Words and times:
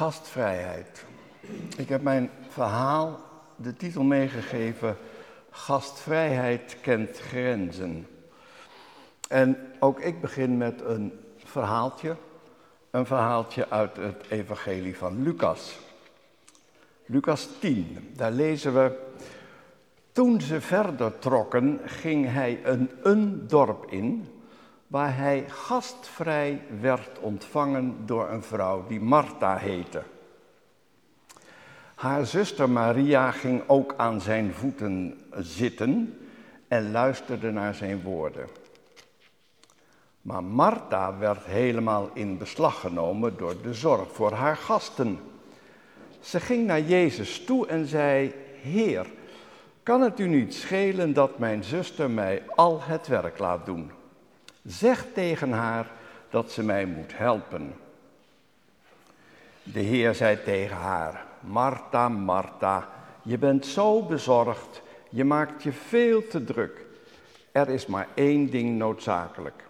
Gastvrijheid. 0.00 1.04
Ik 1.76 1.88
heb 1.88 2.02
mijn 2.02 2.30
verhaal 2.48 3.20
de 3.56 3.76
titel 3.76 4.02
meegegeven: 4.02 4.96
Gastvrijheid 5.50 6.76
kent 6.80 7.18
grenzen. 7.18 8.06
En 9.28 9.56
ook 9.78 10.00
ik 10.00 10.20
begin 10.20 10.56
met 10.56 10.80
een 10.80 11.12
verhaaltje. 11.36 12.16
Een 12.90 13.06
verhaaltje 13.06 13.70
uit 13.70 13.96
het 13.96 14.26
Evangelie 14.28 14.96
van 14.96 15.22
Lucas. 15.22 15.78
Lucas 17.06 17.48
10, 17.58 18.12
daar 18.16 18.32
lezen 18.32 18.74
we. 18.74 18.98
Toen 20.12 20.40
ze 20.40 20.60
verder 20.60 21.18
trokken, 21.18 21.80
ging 21.84 22.32
hij 22.32 22.60
een, 22.64 22.90
een 23.02 23.48
dorp 23.48 23.90
in 23.90 24.28
waar 24.90 25.16
hij 25.16 25.44
gastvrij 25.48 26.62
werd 26.80 27.18
ontvangen 27.18 27.96
door 28.06 28.28
een 28.28 28.42
vrouw 28.42 28.86
die 28.86 29.00
Martha 29.00 29.56
heette. 29.56 30.02
Haar 31.94 32.26
zuster 32.26 32.70
Maria 32.70 33.30
ging 33.30 33.62
ook 33.66 33.94
aan 33.96 34.20
zijn 34.20 34.54
voeten 34.54 35.20
zitten 35.36 36.18
en 36.68 36.90
luisterde 36.90 37.50
naar 37.50 37.74
zijn 37.74 38.02
woorden. 38.02 38.48
Maar 40.22 40.44
Martha 40.44 41.18
werd 41.18 41.44
helemaal 41.44 42.10
in 42.14 42.38
beslag 42.38 42.80
genomen 42.80 43.36
door 43.36 43.62
de 43.62 43.74
zorg 43.74 44.12
voor 44.12 44.32
haar 44.32 44.56
gasten. 44.56 45.18
Ze 46.20 46.40
ging 46.40 46.66
naar 46.66 46.80
Jezus 46.80 47.44
toe 47.44 47.66
en 47.66 47.86
zei: 47.86 48.34
Heer, 48.62 49.06
kan 49.82 50.00
het 50.00 50.20
u 50.20 50.28
niet 50.28 50.54
schelen 50.54 51.12
dat 51.12 51.38
mijn 51.38 51.64
zuster 51.64 52.10
mij 52.10 52.42
al 52.54 52.82
het 52.82 53.06
werk 53.06 53.38
laat 53.38 53.66
doen? 53.66 53.98
Zeg 54.62 55.06
tegen 55.14 55.52
haar 55.52 55.90
dat 56.30 56.50
ze 56.50 56.62
mij 56.62 56.86
moet 56.86 57.18
helpen. 57.18 57.74
De 59.62 59.80
Heer 59.80 60.14
zei 60.14 60.42
tegen 60.42 60.76
haar: 60.76 61.24
Martha, 61.40 62.08
Martha, 62.08 62.88
je 63.22 63.38
bent 63.38 63.66
zo 63.66 64.02
bezorgd, 64.02 64.82
je 65.10 65.24
maakt 65.24 65.62
je 65.62 65.72
veel 65.72 66.26
te 66.26 66.44
druk. 66.44 66.84
Er 67.52 67.68
is 67.68 67.86
maar 67.86 68.08
één 68.14 68.50
ding 68.50 68.78
noodzakelijk. 68.78 69.64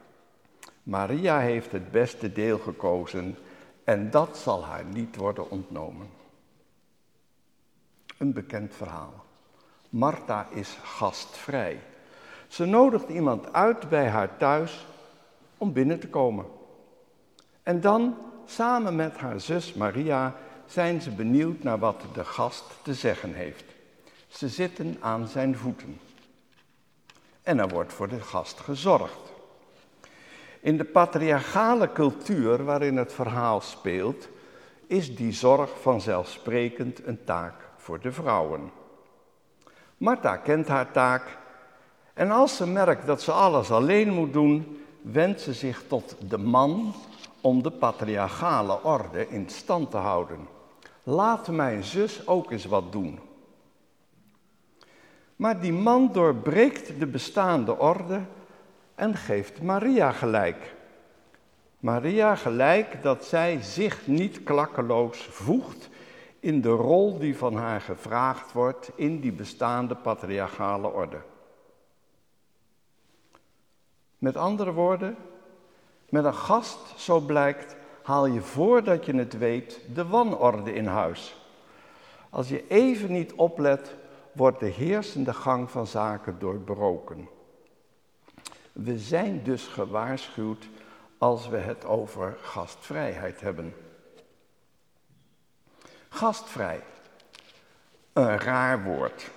Maria 0.82 1.38
heeft 1.38 1.72
het 1.72 1.90
beste 1.90 2.32
deel 2.32 2.58
gekozen 2.58 3.36
en 3.84 4.10
dat 4.10 4.38
zal 4.38 4.64
haar 4.64 4.84
niet 4.84 5.16
worden 5.16 5.50
ontnomen. 5.50 6.10
Een 8.18 8.32
bekend 8.32 8.74
verhaal. 8.74 9.24
Martha 9.88 10.48
is 10.50 10.78
gastvrij. 10.82 11.80
Ze 12.50 12.64
nodigt 12.64 13.08
iemand 13.08 13.52
uit 13.52 13.88
bij 13.88 14.08
haar 14.08 14.36
thuis 14.36 14.86
om 15.58 15.72
binnen 15.72 16.00
te 16.00 16.08
komen. 16.08 16.46
En 17.62 17.80
dan, 17.80 18.16
samen 18.44 18.96
met 18.96 19.16
haar 19.16 19.40
zus 19.40 19.74
Maria, 19.74 20.34
zijn 20.66 21.00
ze 21.00 21.10
benieuwd 21.10 21.62
naar 21.62 21.78
wat 21.78 22.02
de 22.12 22.24
gast 22.24 22.64
te 22.82 22.94
zeggen 22.94 23.34
heeft. 23.34 23.64
Ze 24.28 24.48
zitten 24.48 24.96
aan 25.00 25.28
zijn 25.28 25.56
voeten. 25.56 26.00
En 27.42 27.58
er 27.58 27.68
wordt 27.68 27.92
voor 27.92 28.08
de 28.08 28.20
gast 28.20 28.60
gezorgd. 28.60 29.32
In 30.60 30.76
de 30.76 30.84
patriarchale 30.84 31.92
cultuur 31.92 32.64
waarin 32.64 32.96
het 32.96 33.12
verhaal 33.12 33.60
speelt, 33.60 34.28
is 34.86 35.16
die 35.16 35.32
zorg 35.32 35.80
vanzelfsprekend 35.80 37.06
een 37.06 37.24
taak 37.24 37.54
voor 37.76 38.00
de 38.00 38.12
vrouwen. 38.12 38.70
Martha 39.96 40.36
kent 40.36 40.68
haar 40.68 40.90
taak 40.90 41.38
en 42.20 42.30
als 42.30 42.56
ze 42.56 42.66
merkt 42.66 43.06
dat 43.06 43.22
ze 43.22 43.32
alles 43.32 43.70
alleen 43.70 44.12
moet 44.12 44.32
doen, 44.32 44.82
wendt 45.02 45.40
ze 45.40 45.52
zich 45.52 45.84
tot 45.86 46.16
de 46.28 46.38
man 46.38 46.94
om 47.40 47.62
de 47.62 47.70
patriarchale 47.70 48.82
orde 48.82 49.28
in 49.28 49.48
stand 49.48 49.90
te 49.90 49.96
houden. 49.96 50.48
Laat 51.02 51.48
mijn 51.48 51.84
zus 51.84 52.26
ook 52.26 52.50
eens 52.50 52.64
wat 52.64 52.92
doen. 52.92 53.18
Maar 55.36 55.60
die 55.60 55.72
man 55.72 56.10
doorbreekt 56.12 56.98
de 56.98 57.06
bestaande 57.06 57.78
orde 57.78 58.20
en 58.94 59.14
geeft 59.14 59.62
Maria 59.62 60.12
gelijk. 60.12 60.74
Maria 61.78 62.34
gelijk 62.34 63.02
dat 63.02 63.24
zij 63.24 63.58
zich 63.62 64.06
niet 64.06 64.42
klakkeloos 64.42 65.28
voegt 65.30 65.88
in 66.40 66.60
de 66.60 66.68
rol 66.68 67.18
die 67.18 67.36
van 67.36 67.56
haar 67.56 67.80
gevraagd 67.80 68.52
wordt 68.52 68.90
in 68.94 69.20
die 69.20 69.32
bestaande 69.32 69.94
patriarchale 69.94 70.92
orde. 70.92 71.29
Met 74.20 74.36
andere 74.36 74.72
woorden, 74.72 75.16
met 76.08 76.24
een 76.24 76.34
gast, 76.34 76.78
zo 76.96 77.20
blijkt, 77.20 77.76
haal 78.02 78.26
je 78.26 78.40
voordat 78.40 79.06
je 79.06 79.14
het 79.14 79.38
weet 79.38 79.80
de 79.94 80.06
wanorde 80.06 80.72
in 80.72 80.86
huis. 80.86 81.36
Als 82.30 82.48
je 82.48 82.66
even 82.68 83.12
niet 83.12 83.32
oplet, 83.32 83.94
wordt 84.32 84.60
de 84.60 84.66
heersende 84.66 85.32
gang 85.32 85.70
van 85.70 85.86
zaken 85.86 86.38
doorbroken. 86.38 87.28
We 88.72 88.98
zijn 88.98 89.42
dus 89.42 89.66
gewaarschuwd 89.66 90.68
als 91.18 91.48
we 91.48 91.56
het 91.56 91.84
over 91.84 92.36
gastvrijheid 92.40 93.40
hebben. 93.40 93.74
Gastvrij, 96.08 96.82
een 98.12 98.38
raar 98.38 98.82
woord. 98.82 99.30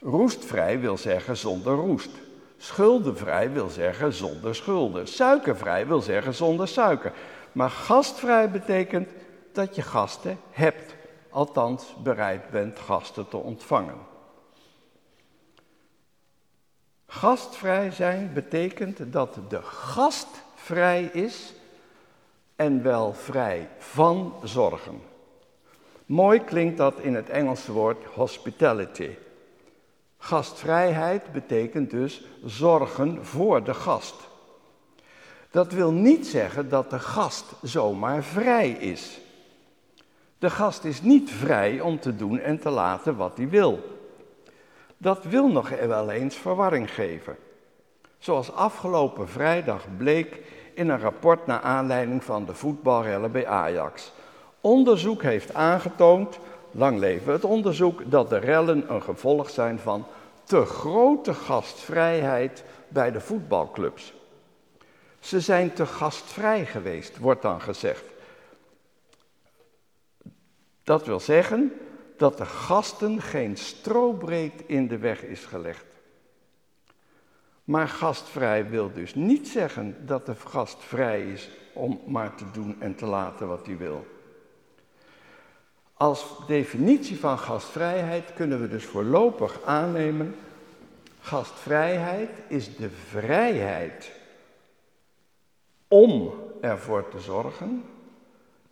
Roestvrij 0.00 0.80
wil 0.80 0.96
zeggen 0.98 1.36
zonder 1.36 1.74
roest. 1.74 2.24
Schuldenvrij 2.56 3.52
wil 3.52 3.68
zeggen 3.68 4.12
zonder 4.12 4.54
schulden. 4.54 5.08
Suikervrij 5.08 5.86
wil 5.86 6.00
zeggen 6.00 6.34
zonder 6.34 6.68
suiker. 6.68 7.12
Maar 7.52 7.70
gastvrij 7.70 8.50
betekent 8.50 9.10
dat 9.52 9.74
je 9.74 9.82
gasten 9.82 10.38
hebt, 10.50 10.94
althans 11.30 11.94
bereid 12.02 12.50
bent 12.50 12.78
gasten 12.78 13.28
te 13.28 13.36
ontvangen. 13.36 13.98
Gastvrij 17.06 17.90
zijn 17.90 18.30
betekent 18.34 19.12
dat 19.12 19.38
de 19.48 19.62
gast 19.62 20.28
vrij 20.54 21.02
is 21.02 21.54
en 22.56 22.82
wel 22.82 23.12
vrij 23.12 23.68
van 23.78 24.34
zorgen. 24.42 25.00
Mooi 26.06 26.44
klinkt 26.44 26.76
dat 26.76 26.98
in 26.98 27.14
het 27.14 27.28
Engelse 27.28 27.72
woord 27.72 28.04
hospitality. 28.04 29.10
Gastvrijheid 30.26 31.32
betekent 31.32 31.90
dus 31.90 32.24
zorgen 32.44 33.24
voor 33.24 33.64
de 33.64 33.74
gast. 33.74 34.14
Dat 35.50 35.72
wil 35.72 35.92
niet 35.92 36.26
zeggen 36.26 36.68
dat 36.68 36.90
de 36.90 36.98
gast 36.98 37.44
zomaar 37.62 38.22
vrij 38.22 38.70
is. 38.70 39.20
De 40.38 40.50
gast 40.50 40.84
is 40.84 41.02
niet 41.02 41.30
vrij 41.30 41.80
om 41.80 42.00
te 42.00 42.16
doen 42.16 42.38
en 42.38 42.58
te 42.58 42.70
laten 42.70 43.16
wat 43.16 43.36
hij 43.36 43.48
wil. 43.48 43.80
Dat 44.96 45.24
wil 45.24 45.48
nog 45.48 45.68
wel 45.68 46.10
eens 46.10 46.36
verwarring 46.36 46.94
geven. 46.94 47.36
Zoals 48.18 48.52
afgelopen 48.52 49.28
vrijdag 49.28 49.84
bleek 49.96 50.40
in 50.74 50.88
een 50.88 51.00
rapport 51.00 51.46
naar 51.46 51.60
aanleiding 51.60 52.24
van 52.24 52.44
de 52.44 52.54
voetbalrellen 52.54 53.32
bij 53.32 53.46
Ajax. 53.46 54.12
Onderzoek 54.60 55.22
heeft 55.22 55.54
aangetoond, 55.54 56.38
lang 56.70 56.98
leven 56.98 57.32
het 57.32 57.44
onderzoek, 57.44 58.10
dat 58.10 58.28
de 58.30 58.38
rellen 58.38 58.84
een 58.94 59.02
gevolg 59.02 59.50
zijn 59.50 59.78
van 59.78 60.06
te 60.46 60.64
grote 60.64 61.34
gastvrijheid 61.34 62.64
bij 62.88 63.10
de 63.10 63.20
voetbalclubs. 63.20 64.14
Ze 65.18 65.40
zijn 65.40 65.72
te 65.72 65.86
gastvrij 65.86 66.66
geweest, 66.66 67.18
wordt 67.18 67.42
dan 67.42 67.60
gezegd. 67.60 68.04
Dat 70.82 71.06
wil 71.06 71.20
zeggen 71.20 71.72
dat 72.16 72.38
de 72.38 72.46
gasten 72.46 73.22
geen 73.22 73.56
strobreed 73.56 74.62
in 74.66 74.88
de 74.88 74.98
weg 74.98 75.22
is 75.22 75.44
gelegd. 75.44 75.84
Maar 77.64 77.88
gastvrij 77.88 78.68
wil 78.68 78.92
dus 78.92 79.14
niet 79.14 79.48
zeggen 79.48 80.06
dat 80.06 80.26
de 80.26 80.34
gast 80.34 80.84
vrij 80.84 81.32
is 81.32 81.50
om 81.74 82.00
maar 82.06 82.34
te 82.34 82.50
doen 82.50 82.76
en 82.80 82.94
te 82.94 83.06
laten 83.06 83.48
wat 83.48 83.66
hij 83.66 83.76
wil. 83.76 84.06
Als 85.96 86.26
definitie 86.46 87.18
van 87.18 87.38
gastvrijheid 87.38 88.34
kunnen 88.34 88.60
we 88.60 88.68
dus 88.68 88.84
voorlopig 88.84 89.62
aannemen, 89.62 90.34
gastvrijheid 91.20 92.30
is 92.48 92.76
de 92.76 92.90
vrijheid 92.90 94.12
om 95.88 96.34
ervoor 96.60 97.08
te 97.08 97.20
zorgen 97.20 97.84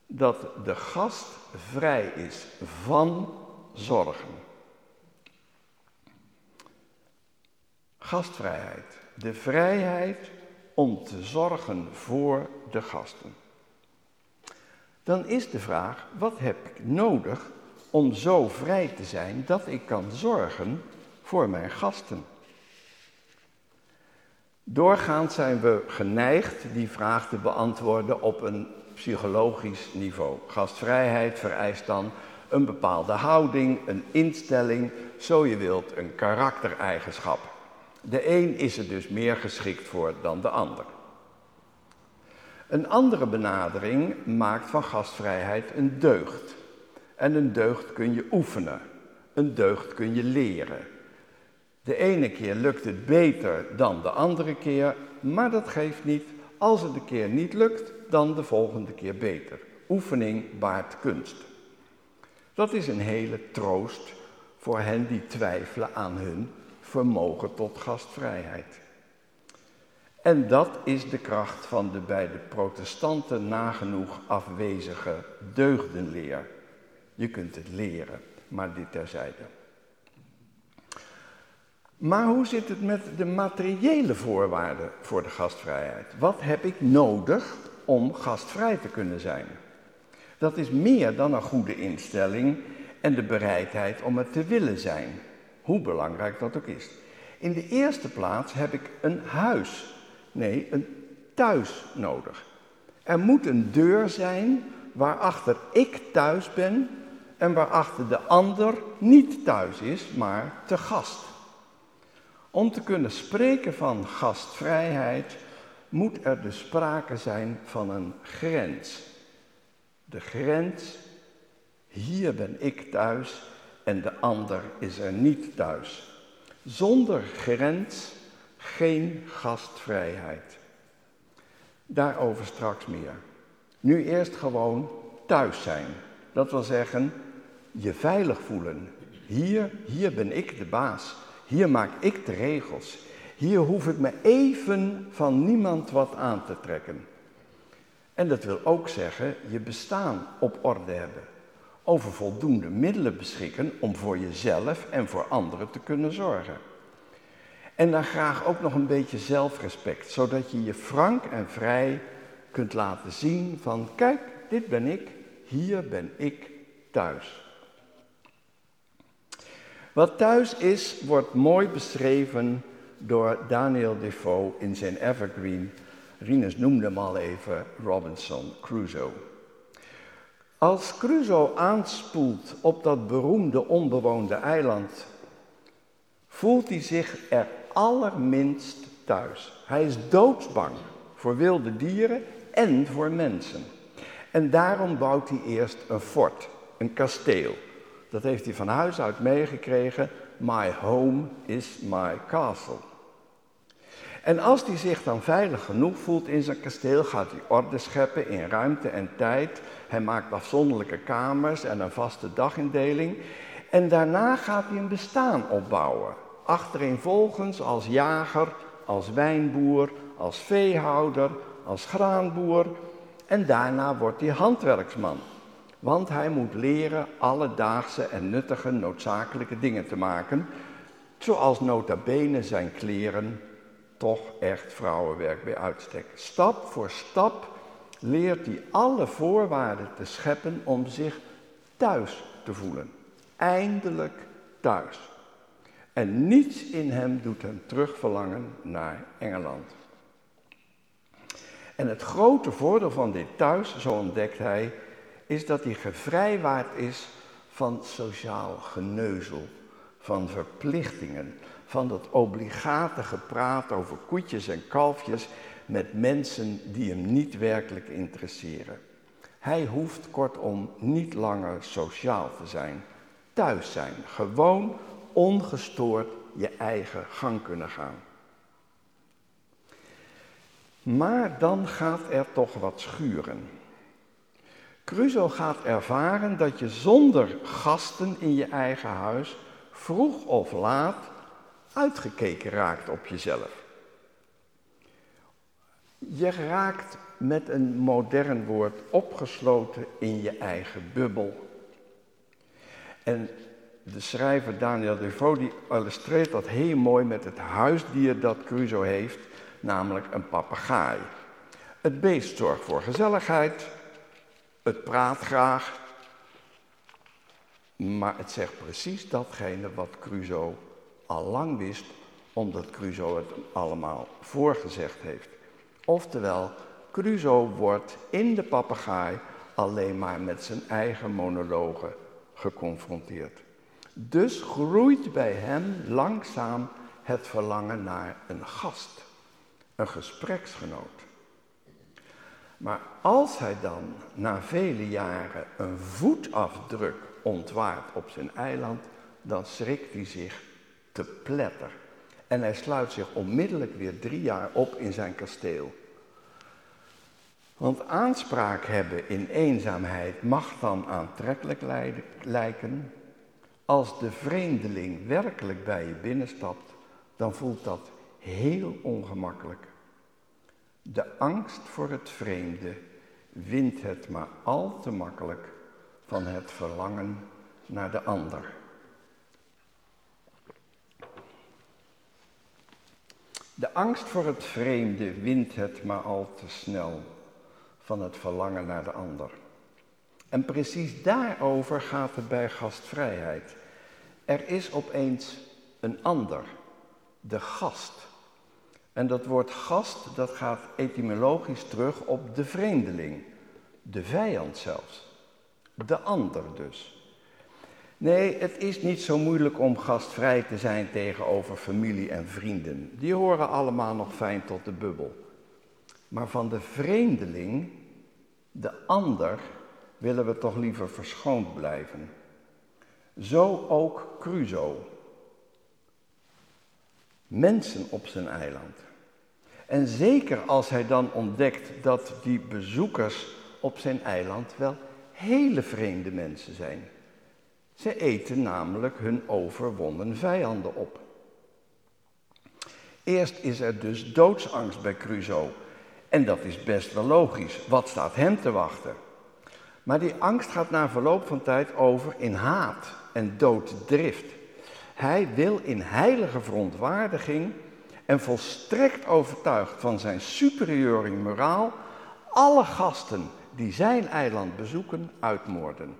dat 0.07 0.65
de 0.65 0.75
gast 0.75 1.27
vrij 1.55 2.07
is 2.07 2.47
van 2.83 3.35
zorgen. 3.73 4.43
Gastvrijheid, 7.99 8.99
de 9.15 9.35
vrijheid 9.35 10.31
om 10.75 11.05
te 11.05 11.23
zorgen 11.23 11.89
voor 11.93 12.51
de 12.71 12.83
gasten 12.83 13.35
dan 15.05 15.27
is 15.27 15.51
de 15.51 15.59
vraag, 15.59 16.07
wat 16.19 16.39
heb 16.39 16.57
ik 16.65 16.85
nodig 16.85 17.51
om 17.91 18.15
zo 18.15 18.49
vrij 18.49 18.89
te 18.97 19.05
zijn 19.05 19.43
dat 19.47 19.67
ik 19.67 19.87
kan 19.87 20.05
zorgen 20.13 20.83
voor 21.23 21.49
mijn 21.49 21.71
gasten? 21.71 22.25
Doorgaans 24.65 25.35
zijn 25.35 25.61
we 25.61 25.85
geneigd 25.87 26.65
die 26.73 26.89
vraag 26.89 27.29
te 27.29 27.37
beantwoorden 27.37 28.23
op 28.23 28.43
een 28.43 28.67
psychologisch 28.95 29.89
niveau. 29.93 30.39
Gastvrijheid 30.47 31.39
vereist 31.39 31.87
dan 31.87 32.11
een 32.49 32.65
bepaalde 32.65 33.13
houding, 33.13 33.79
een 33.87 34.05
instelling, 34.11 34.91
zo 35.19 35.47
je 35.47 35.57
wilt, 35.57 35.97
een 35.97 36.15
karaktereigenschap. 36.15 37.39
De 38.01 38.29
een 38.29 38.57
is 38.57 38.79
er 38.79 38.89
dus 38.89 39.09
meer 39.09 39.37
geschikt 39.37 39.89
voor 39.89 40.15
dan 40.23 40.41
de 40.41 40.49
ander. 40.49 40.85
Een 42.75 42.89
andere 42.89 43.27
benadering 43.27 44.15
maakt 44.25 44.71
van 44.71 44.85
gastvrijheid 44.85 45.73
een 45.77 45.99
deugd. 45.99 46.55
En 47.17 47.35
een 47.35 47.53
deugd 47.53 47.93
kun 47.93 48.15
je 48.15 48.27
oefenen. 48.33 48.81
Een 49.35 49.55
deugd 49.55 49.95
kun 49.95 50.15
je 50.15 50.23
leren. 50.23 50.87
De 51.83 51.97
ene 51.97 52.31
keer 52.31 52.55
lukt 52.55 52.85
het 52.85 53.07
beter 53.07 53.67
dan 53.77 54.03
de 54.03 54.11
andere 54.11 54.55
keer, 54.57 54.97
maar 55.21 55.51
dat 55.51 55.69
geeft 55.69 56.05
niet. 56.05 56.25
Als 56.59 56.83
het 56.83 56.95
een 56.95 57.05
keer 57.05 57.29
niet 57.29 57.53
lukt, 57.53 57.93
dan 58.11 58.35
de 58.35 58.43
volgende 58.43 58.93
keer 58.93 59.17
beter. 59.17 59.59
Oefening 59.89 60.59
baart 60.59 61.01
kunst. 61.01 61.37
Dat 62.55 62.73
is 62.73 62.89
een 62.89 63.01
hele 63.01 63.51
troost 63.51 64.13
voor 64.57 64.81
hen 64.81 65.07
die 65.07 65.27
twijfelen 65.27 65.95
aan 65.95 66.17
hun 66.17 66.51
vermogen 66.81 67.55
tot 67.55 67.79
gastvrijheid. 67.79 68.84
En 70.25 70.49
dat 70.49 70.79
is 70.85 71.11
de 71.11 71.19
kracht 71.19 71.67
van 71.67 71.91
de 71.93 71.99
bij 71.99 72.29
de 72.29 72.39
protestanten 72.49 73.49
nagenoeg 73.49 74.21
afwezige 74.27 75.15
deugdenleer. 75.55 76.47
Je 77.15 77.29
kunt 77.29 77.55
het 77.55 77.69
leren, 77.69 78.21
maar 78.49 78.75
dit 78.75 78.93
terzijde. 78.93 79.43
Maar 81.97 82.27
hoe 82.27 82.47
zit 82.47 82.69
het 82.69 82.83
met 82.83 83.01
de 83.17 83.25
materiële 83.25 84.15
voorwaarden 84.15 84.91
voor 85.01 85.23
de 85.23 85.29
gastvrijheid? 85.29 86.15
Wat 86.19 86.41
heb 86.41 86.65
ik 86.65 86.81
nodig 86.81 87.57
om 87.85 88.15
gastvrij 88.15 88.77
te 88.77 88.89
kunnen 88.89 89.21
zijn? 89.21 89.47
Dat 90.39 90.57
is 90.57 90.71
meer 90.71 91.17
dan 91.17 91.35
een 91.35 91.43
goede 91.43 91.77
instelling 91.77 92.57
en 93.01 93.15
de 93.15 93.23
bereidheid 93.23 94.03
om 94.03 94.19
het 94.19 94.33
te 94.33 94.45
willen 94.45 94.79
zijn, 94.79 95.09
hoe 95.63 95.81
belangrijk 95.81 96.39
dat 96.39 96.57
ook 96.57 96.67
is. 96.67 96.91
In 97.39 97.53
de 97.53 97.69
eerste 97.69 98.09
plaats 98.09 98.53
heb 98.53 98.73
ik 98.73 98.91
een 99.01 99.21
huis, 99.27 99.95
nee, 100.35 100.69
een 100.71 100.87
thuis 101.35 101.85
nodig. 101.95 102.45
Er 103.03 103.19
moet 103.19 103.47
een 103.47 103.73
deur 103.73 104.09
zijn 104.09 104.65
waarachter 104.93 105.57
ik 105.73 106.03
thuis 106.13 106.55
ben 106.55 106.89
en 107.37 107.53
waarachter 107.53 108.09
de 108.09 108.19
ander 108.19 108.75
niet 108.99 109.45
thuis 109.45 109.79
is, 109.79 110.09
maar 110.17 110.53
te 110.67 110.79
gast. 110.79 111.19
Om 112.51 112.71
te 112.71 112.83
kunnen 112.83 113.11
spreken 113.11 113.75
van 113.75 114.07
gastvrijheid 114.07 115.37
moet 115.89 116.25
er 116.25 116.43
dus 116.43 116.59
sprake 116.59 117.17
zijn 117.17 117.59
van 117.65 117.91
een 117.91 118.15
grens. 118.23 119.03
De 120.05 120.21
grens, 120.21 120.97
hier 121.89 122.35
ben 122.35 122.57
ik 122.59 122.91
thuis 122.91 123.43
en 123.85 124.03
de 124.03 124.19
ander 124.21 124.63
is 124.79 124.99
er 124.99 125.13
niet 125.13 125.57
thuis. 125.57 126.13
Zonder 126.65 127.23
grens 127.23 128.13
geen 128.65 129.23
gastvrijheid. 129.27 130.59
Daarover 131.87 132.47
straks 132.47 132.87
meer. 132.87 133.15
Nu 133.81 134.05
eerst 134.05 134.37
gewoon 134.37 134.91
thuis 135.27 135.63
zijn. 135.63 135.87
Dat 136.33 136.51
wil 136.51 136.63
zeggen, 136.63 137.13
je 137.71 137.95
veilig 137.95 138.41
voelen. 138.41 138.91
Hier, 139.27 139.71
hier 139.87 140.15
ben 140.15 140.37
ik 140.37 140.59
de 140.59 140.65
baas. 140.65 141.15
Hier 141.47 141.71
maak 141.71 141.91
ik 142.01 142.27
de 142.27 142.33
regels. 142.33 142.99
Hier 143.37 143.59
hoef 143.59 143.89
ik 143.89 143.99
me 143.99 144.13
even 144.23 145.09
van 145.11 145.45
niemand 145.45 145.91
wat 145.91 146.15
aan 146.15 146.45
te 146.45 146.61
trekken. 146.61 147.07
En 148.15 148.29
dat 148.29 148.45
wil 148.45 148.61
ook 148.65 148.89
zeggen 148.89 149.35
je 149.49 149.61
bestaan 149.61 150.27
op 150.41 150.59
orde 150.63 150.93
hebben. 150.93 151.23
Over 151.83 152.13
voldoende 152.13 152.69
middelen 152.69 153.17
beschikken 153.17 153.73
om 153.81 153.97
voor 153.97 154.19
jezelf 154.19 154.87
en 154.91 155.09
voor 155.09 155.27
anderen 155.29 155.71
te 155.71 155.79
kunnen 155.79 156.13
zorgen. 156.13 156.57
En 157.75 157.91
dan 157.91 158.05
graag 158.05 158.45
ook 158.45 158.61
nog 158.61 158.75
een 158.75 158.87
beetje 158.87 159.19
zelfrespect, 159.19 160.11
zodat 160.11 160.51
je 160.51 160.65
je 160.65 160.75
frank 160.75 161.25
en 161.25 161.49
vrij 161.49 162.01
kunt 162.51 162.73
laten 162.73 163.13
zien 163.13 163.59
van 163.63 163.89
kijk, 163.95 164.21
dit 164.49 164.67
ben 164.67 164.87
ik, 164.87 165.09
hier 165.45 165.89
ben 165.89 166.13
ik 166.17 166.51
thuis. 166.91 167.43
Wat 169.93 170.19
thuis 170.19 170.57
is, 170.57 171.01
wordt 171.01 171.35
mooi 171.35 171.69
beschreven 171.69 172.63
door 172.99 173.39
Daniel 173.49 173.99
Defoe 173.99 174.53
in 174.59 174.77
zijn 174.77 174.97
Evergreen. 174.97 175.71
Rinus 176.19 176.57
noemde 176.57 176.85
hem 176.85 176.99
al 176.99 177.17
even 177.17 177.67
Robinson 177.85 178.53
Crusoe. 178.61 179.11
Als 180.59 180.99
Crusoe 180.99 181.57
aanspoelt 181.57 182.55
op 182.61 182.83
dat 182.83 183.07
beroemde 183.07 183.69
onbewoonde 183.69 184.35
eiland, 184.35 185.07
voelt 186.29 186.69
hij 186.69 186.81
zich 186.81 187.31
er 187.31 187.47
allerminst 187.75 188.87
thuis. 189.05 189.65
Hij 189.67 189.85
is 189.85 189.97
doodsbang 190.09 190.75
voor 191.15 191.37
wilde 191.37 191.77
dieren 191.77 192.23
en 192.53 192.87
voor 192.87 193.11
mensen. 193.11 193.65
En 194.31 194.51
daarom 194.51 194.99
bouwt 194.99 195.29
hij 195.29 195.41
eerst 195.47 195.77
een 195.89 196.01
fort, 196.01 196.49
een 196.79 196.93
kasteel. 196.93 197.55
Dat 198.11 198.23
heeft 198.23 198.45
hij 198.45 198.55
van 198.55 198.69
huis 198.69 199.01
uit 199.01 199.21
meegekregen. 199.21 200.11
My 200.37 200.73
home 200.81 201.23
is 201.47 201.79
my 201.83 202.19
castle. 202.29 202.77
En 204.23 204.39
als 204.39 204.67
hij 204.67 204.77
zich 204.77 205.03
dan 205.03 205.23
veilig 205.23 205.65
genoeg 205.65 205.99
voelt 205.99 206.29
in 206.29 206.43
zijn 206.43 206.61
kasteel, 206.61 207.05
gaat 207.05 207.31
hij 207.31 207.41
orde 207.49 207.79
scheppen 207.79 208.29
in 208.29 208.49
ruimte 208.49 208.89
en 208.89 209.11
tijd. 209.17 209.61
Hij 209.89 210.01
maakt 210.01 210.33
afzonderlijke 210.33 210.99
kamers 210.99 211.65
en 211.65 211.81
een 211.81 211.91
vaste 211.91 212.33
dagindeling. 212.35 213.17
En 213.71 213.89
daarna 213.89 214.37
gaat 214.37 214.65
hij 214.69 214.79
een 214.79 214.89
bestaan 214.89 215.51
opbouwen. 215.51 216.15
Achtereenvolgens 216.45 217.61
als 217.61 217.87
jager, 217.87 218.49
als 218.85 219.11
wijnboer, 219.11 219.93
als 220.17 220.39
veehouder, 220.39 221.31
als 221.65 221.87
graanboer. 221.87 222.67
En 223.27 223.47
daarna 223.47 223.97
wordt 223.97 224.21
hij 224.21 224.31
handwerksman. 224.31 225.19
Want 225.79 226.09
hij 226.09 226.29
moet 226.29 226.55
leren 226.55 227.07
alledaagse 227.19 228.03
en 228.03 228.31
nuttige 228.31 228.71
noodzakelijke 228.71 229.59
dingen 229.59 229.89
te 229.89 229.97
maken, 229.97 230.47
zoals 231.19 231.61
nota 231.61 231.97
bene 231.97 232.43
zijn 232.43 232.73
kleren, 232.73 233.41
toch 233.97 234.21
echt 234.41 234.73
vrouwenwerk 234.73 235.45
bij 235.45 235.57
uitstek. 235.57 236.07
Stap 236.15 236.65
voor 236.65 236.91
stap 236.91 237.49
leert 237.99 238.47
hij 238.47 238.63
alle 238.71 239.07
voorwaarden 239.07 239.89
te 239.97 240.05
scheppen 240.05 240.61
om 240.65 240.87
zich 240.87 241.19
thuis 241.77 242.25
te 242.45 242.55
voelen. 242.55 242.91
Eindelijk 243.37 244.27
thuis. 244.61 245.14
En 245.95 246.27
niets 246.29 246.65
in 246.65 246.91
hem 246.91 247.21
doet 247.23 247.43
hem 247.43 247.63
terugverlangen 247.67 248.55
naar 248.63 249.05
Engeland. 249.19 249.75
En 251.77 251.89
het 251.89 252.03
grote 252.03 252.51
voordeel 252.51 252.91
van 252.91 253.13
dit 253.13 253.27
thuis, 253.37 253.79
zo 253.79 253.93
ontdekt 253.93 254.39
hij, 254.39 254.73
is 255.27 255.47
dat 255.47 255.65
hij 255.65 255.75
gevrijwaard 255.75 256.77
is 256.77 257.09
van 257.49 257.81
sociaal 257.85 258.57
geneuzel, 258.57 259.49
van 259.99 260.29
verplichtingen, 260.29 261.35
van 261.67 261.89
dat 261.89 262.11
obligate 262.11 263.03
gepraat 263.03 263.73
over 263.73 263.97
koetjes 263.97 264.49
en 264.49 264.63
kalfjes 264.69 265.29
met 265.67 265.93
mensen 265.93 266.73
die 266.73 266.91
hem 266.91 267.13
niet 267.13 267.39
werkelijk 267.39 267.89
interesseren. 267.89 268.81
Hij 269.39 269.67
hoeft 269.67 270.11
kortom 270.11 270.71
niet 270.79 271.15
langer 271.15 271.63
sociaal 271.63 272.31
te 272.37 272.47
zijn, 272.47 272.85
thuis 273.33 273.73
zijn, 273.73 273.95
gewoon 274.07 274.77
ongestoord 275.15 276.13
je 276.35 276.49
eigen 276.49 277.05
gang 277.09 277.43
kunnen 277.43 277.69
gaan. 277.69 278.03
Maar 280.83 281.39
dan 281.39 281.69
gaat 281.69 282.01
er 282.11 282.27
toch 282.33 282.55
wat 282.55 282.81
schuren. 282.81 283.49
Crusoe 284.85 285.29
gaat 285.29 285.65
ervaren 285.65 286.39
dat 286.39 286.59
je 286.59 286.69
zonder 286.69 287.37
gasten 287.43 288.17
in 288.19 288.35
je 288.35 288.45
eigen 288.45 288.89
huis 288.89 289.37
vroeg 289.71 290.25
of 290.25 290.53
laat 290.53 291.11
uitgekeken 291.73 292.51
raakt 292.51 292.89
op 292.89 293.07
jezelf. 293.07 293.63
Je 295.99 296.31
raakt 296.31 296.99
met 297.17 297.49
een 297.49 297.77
modern 297.77 298.45
woord 298.47 298.81
opgesloten 298.91 299.87
in 299.99 300.23
je 300.23 300.39
eigen 300.39 300.91
bubbel. 300.95 301.49
En 303.03 303.29
de 303.85 304.01
schrijver 304.01 304.59
Daniel 304.59 304.99
Defoe 304.99 305.51
illustreert 305.71 306.31
dat 306.31 306.47
heel 306.47 306.77
mooi 306.77 307.05
met 307.05 307.25
het 307.25 307.39
huisdier 307.39 308.21
dat 308.21 308.45
Crusoe 308.45 308.87
heeft, 308.87 309.19
namelijk 309.61 310.07
een 310.11 310.29
papegaai. 310.29 310.99
Het 311.81 312.01
beest 312.01 312.37
zorgt 312.37 312.65
voor 312.65 312.83
gezelligheid, 312.83 313.69
het 314.63 314.85
praat 314.85 315.19
graag, 315.19 315.81
maar 317.77 318.15
het 318.17 318.31
zegt 318.31 318.59
precies 318.65 319.09
datgene 319.09 319.75
wat 319.75 319.97
Crusoe 320.01 320.53
al 321.07 321.25
lang 321.25 321.59
wist, 321.59 321.85
omdat 322.33 322.71
Crusoe 322.71 323.17
het 323.17 323.31
allemaal 323.53 324.09
voorgezegd 324.21 325.01
heeft. 325.01 325.29
Oftewel, 325.85 326.51
Crusoe 326.91 327.49
wordt 327.49 327.97
in 328.11 328.35
de 328.35 328.43
papegaai 328.43 329.19
alleen 329.55 329.99
maar 329.99 330.21
met 330.21 330.43
zijn 330.43 330.63
eigen 330.69 331.11
monologen 331.11 331.95
geconfronteerd. 332.35 333.44
Dus 333.97 334.43
groeit 334.43 335.13
bij 335.13 335.33
hem 335.33 335.83
langzaam 335.87 336.69
het 337.03 337.27
verlangen 337.27 337.85
naar 337.85 338.17
een 338.27 338.47
gast, 338.47 339.05
een 339.75 339.89
gespreksgenoot. 339.89 341.03
Maar 342.57 342.81
als 343.01 343.39
hij 343.39 343.57
dan 343.61 343.95
na 344.15 344.43
vele 344.43 344.89
jaren 344.89 345.47
een 345.57 345.79
voetafdruk 345.79 346.97
ontwaart 347.23 347.95
op 347.95 348.11
zijn 348.11 348.31
eiland, 348.35 348.85
dan 349.23 349.47
schrikt 349.47 349.93
hij 349.93 350.05
zich 350.05 350.43
te 350.93 351.05
pletter. 351.05 351.71
En 352.27 352.41
hij 352.41 352.55
sluit 352.55 352.93
zich 352.93 353.13
onmiddellijk 353.13 353.77
weer 353.77 353.99
drie 353.99 354.23
jaar 354.23 354.51
op 354.53 354.75
in 354.75 354.93
zijn 354.93 355.15
kasteel. 355.15 355.75
Want 357.57 357.89
aanspraak 357.89 358.65
hebben 358.65 359.09
in 359.09 359.27
eenzaamheid 359.27 360.23
mag 360.23 360.53
dan 360.61 360.87
aantrekkelijk 360.87 361.61
lijken. 362.23 362.93
Als 363.65 363.99
de 363.99 364.11
vreemdeling 364.11 365.07
werkelijk 365.07 365.65
bij 365.65 365.87
je 365.87 365.95
binnenstapt, 365.95 366.75
dan 367.17 367.35
voelt 367.35 367.65
dat 367.65 367.91
heel 368.19 368.79
ongemakkelijk. 368.83 369.69
De 370.83 371.19
angst 371.19 371.61
voor 371.61 371.91
het 371.91 372.11
vreemde 372.11 372.77
wint 373.29 373.83
het 373.83 374.09
maar 374.09 374.29
al 374.43 374.81
te 374.81 374.91
makkelijk 374.91 375.53
van 376.07 376.27
het 376.27 376.51
verlangen 376.51 377.19
naar 377.67 377.91
de 377.91 378.03
ander. 378.03 378.55
De 383.55 383.73
angst 383.73 384.05
voor 384.05 384.27
het 384.27 384.45
vreemde 384.45 385.21
wint 385.21 385.55
het 385.55 385.85
maar 385.85 386.03
al 386.03 386.33
te 386.35 386.49
snel 386.49 387.03
van 387.81 388.03
het 388.03 388.17
verlangen 388.17 388.67
naar 388.67 388.85
de 388.85 388.93
ander. 388.93 389.31
En 390.35 390.45
precies 390.45 391.03
daarover 391.03 391.81
gaat 391.81 392.15
het 392.15 392.29
bij 392.29 392.49
gastvrijheid. 392.49 393.57
Er 394.25 394.49
is 394.49 394.73
opeens 394.73 395.37
een 395.81 396.03
ander, 396.03 396.45
de 397.21 397.41
gast. 397.41 397.93
En 398.93 399.07
dat 399.07 399.27
woord 399.27 399.51
gast, 399.51 400.17
dat 400.17 400.31
gaat 400.31 400.61
etymologisch 400.77 401.65
terug 401.65 402.01
op 402.01 402.35
de 402.35 402.45
vreemdeling, 402.45 403.23
de 403.83 404.03
vijand 404.05 404.57
zelfs. 404.57 405.07
De 405.75 405.99
ander 406.01 406.43
dus. 406.57 407.09
Nee, 407.97 408.39
het 408.39 408.59
is 408.59 408.83
niet 408.83 409.01
zo 409.01 409.19
moeilijk 409.19 409.59
om 409.59 409.79
gastvrij 409.79 410.43
te 410.43 410.59
zijn 410.59 410.91
tegenover 410.91 411.57
familie 411.57 412.11
en 412.11 412.29
vrienden. 412.29 412.91
Die 412.99 413.15
horen 413.15 413.49
allemaal 413.49 413.95
nog 413.95 414.15
fijn 414.15 414.45
tot 414.45 414.65
de 414.65 414.73
bubbel. 414.73 415.15
Maar 416.09 416.29
van 416.29 416.49
de 416.49 416.61
vreemdeling, 416.61 417.71
de 418.51 418.87
ander, 418.87 419.39
willen 420.05 420.27
we 420.27 420.39
toch 420.39 420.57
liever 420.57 420.89
verschoond 420.89 421.55
blijven. 421.55 422.11
Zo 423.21 423.67
ook 423.69 424.17
Crusoe. 424.21 424.75
Mensen 427.27 427.87
op 427.91 428.07
zijn 428.07 428.29
eiland. 428.29 428.77
En 429.67 429.87
zeker 429.87 430.39
als 430.39 430.69
hij 430.69 430.87
dan 430.87 431.13
ontdekt 431.13 431.83
dat 431.83 432.13
die 432.23 432.39
bezoekers 432.41 433.37
op 433.61 433.79
zijn 433.79 434.03
eiland 434.03 434.55
wel 434.57 434.77
hele 435.13 435.63
vreemde 435.63 436.11
mensen 436.11 436.55
zijn. 436.55 436.89
Ze 437.75 438.01
eten 438.01 438.43
namelijk 438.43 438.99
hun 438.99 439.23
overwonnen 439.29 440.17
vijanden 440.17 440.75
op. 440.75 441.01
Eerst 443.03 443.39
is 443.43 443.61
er 443.61 443.81
dus 443.81 444.13
doodsangst 444.13 444.83
bij 444.83 444.97
Crusoe. 444.97 445.49
En 446.09 446.25
dat 446.25 446.45
is 446.45 446.63
best 446.63 446.93
wel 446.93 447.05
logisch. 447.05 447.67
Wat 447.67 447.89
staat 447.89 448.15
hem 448.15 448.41
te 448.41 448.51
wachten? 448.51 448.95
Maar 449.85 449.99
die 449.99 450.15
angst 450.19 450.51
gaat 450.51 450.71
na 450.71 450.89
verloop 450.89 451.27
van 451.27 451.43
tijd 451.43 451.77
over 451.77 452.15
in 452.17 452.35
haat 452.35 452.87
en 453.13 453.35
dooddrift. 453.39 454.25
Hij 454.95 455.29
wil 455.35 455.61
in 455.63 455.81
heilige 455.81 456.41
verontwaardiging 456.41 457.53
en 458.07 458.21
volstrekt 458.21 459.07
overtuigd 459.07 459.75
van 459.81 459.99
zijn 459.99 460.21
superieure 460.21 461.11
moraal 461.11 461.73
alle 462.31 462.65
gasten 462.65 463.31
die 463.57 463.73
zijn 463.73 464.09
eiland 464.09 464.57
bezoeken 464.57 465.11
uitmoorden. 465.21 465.97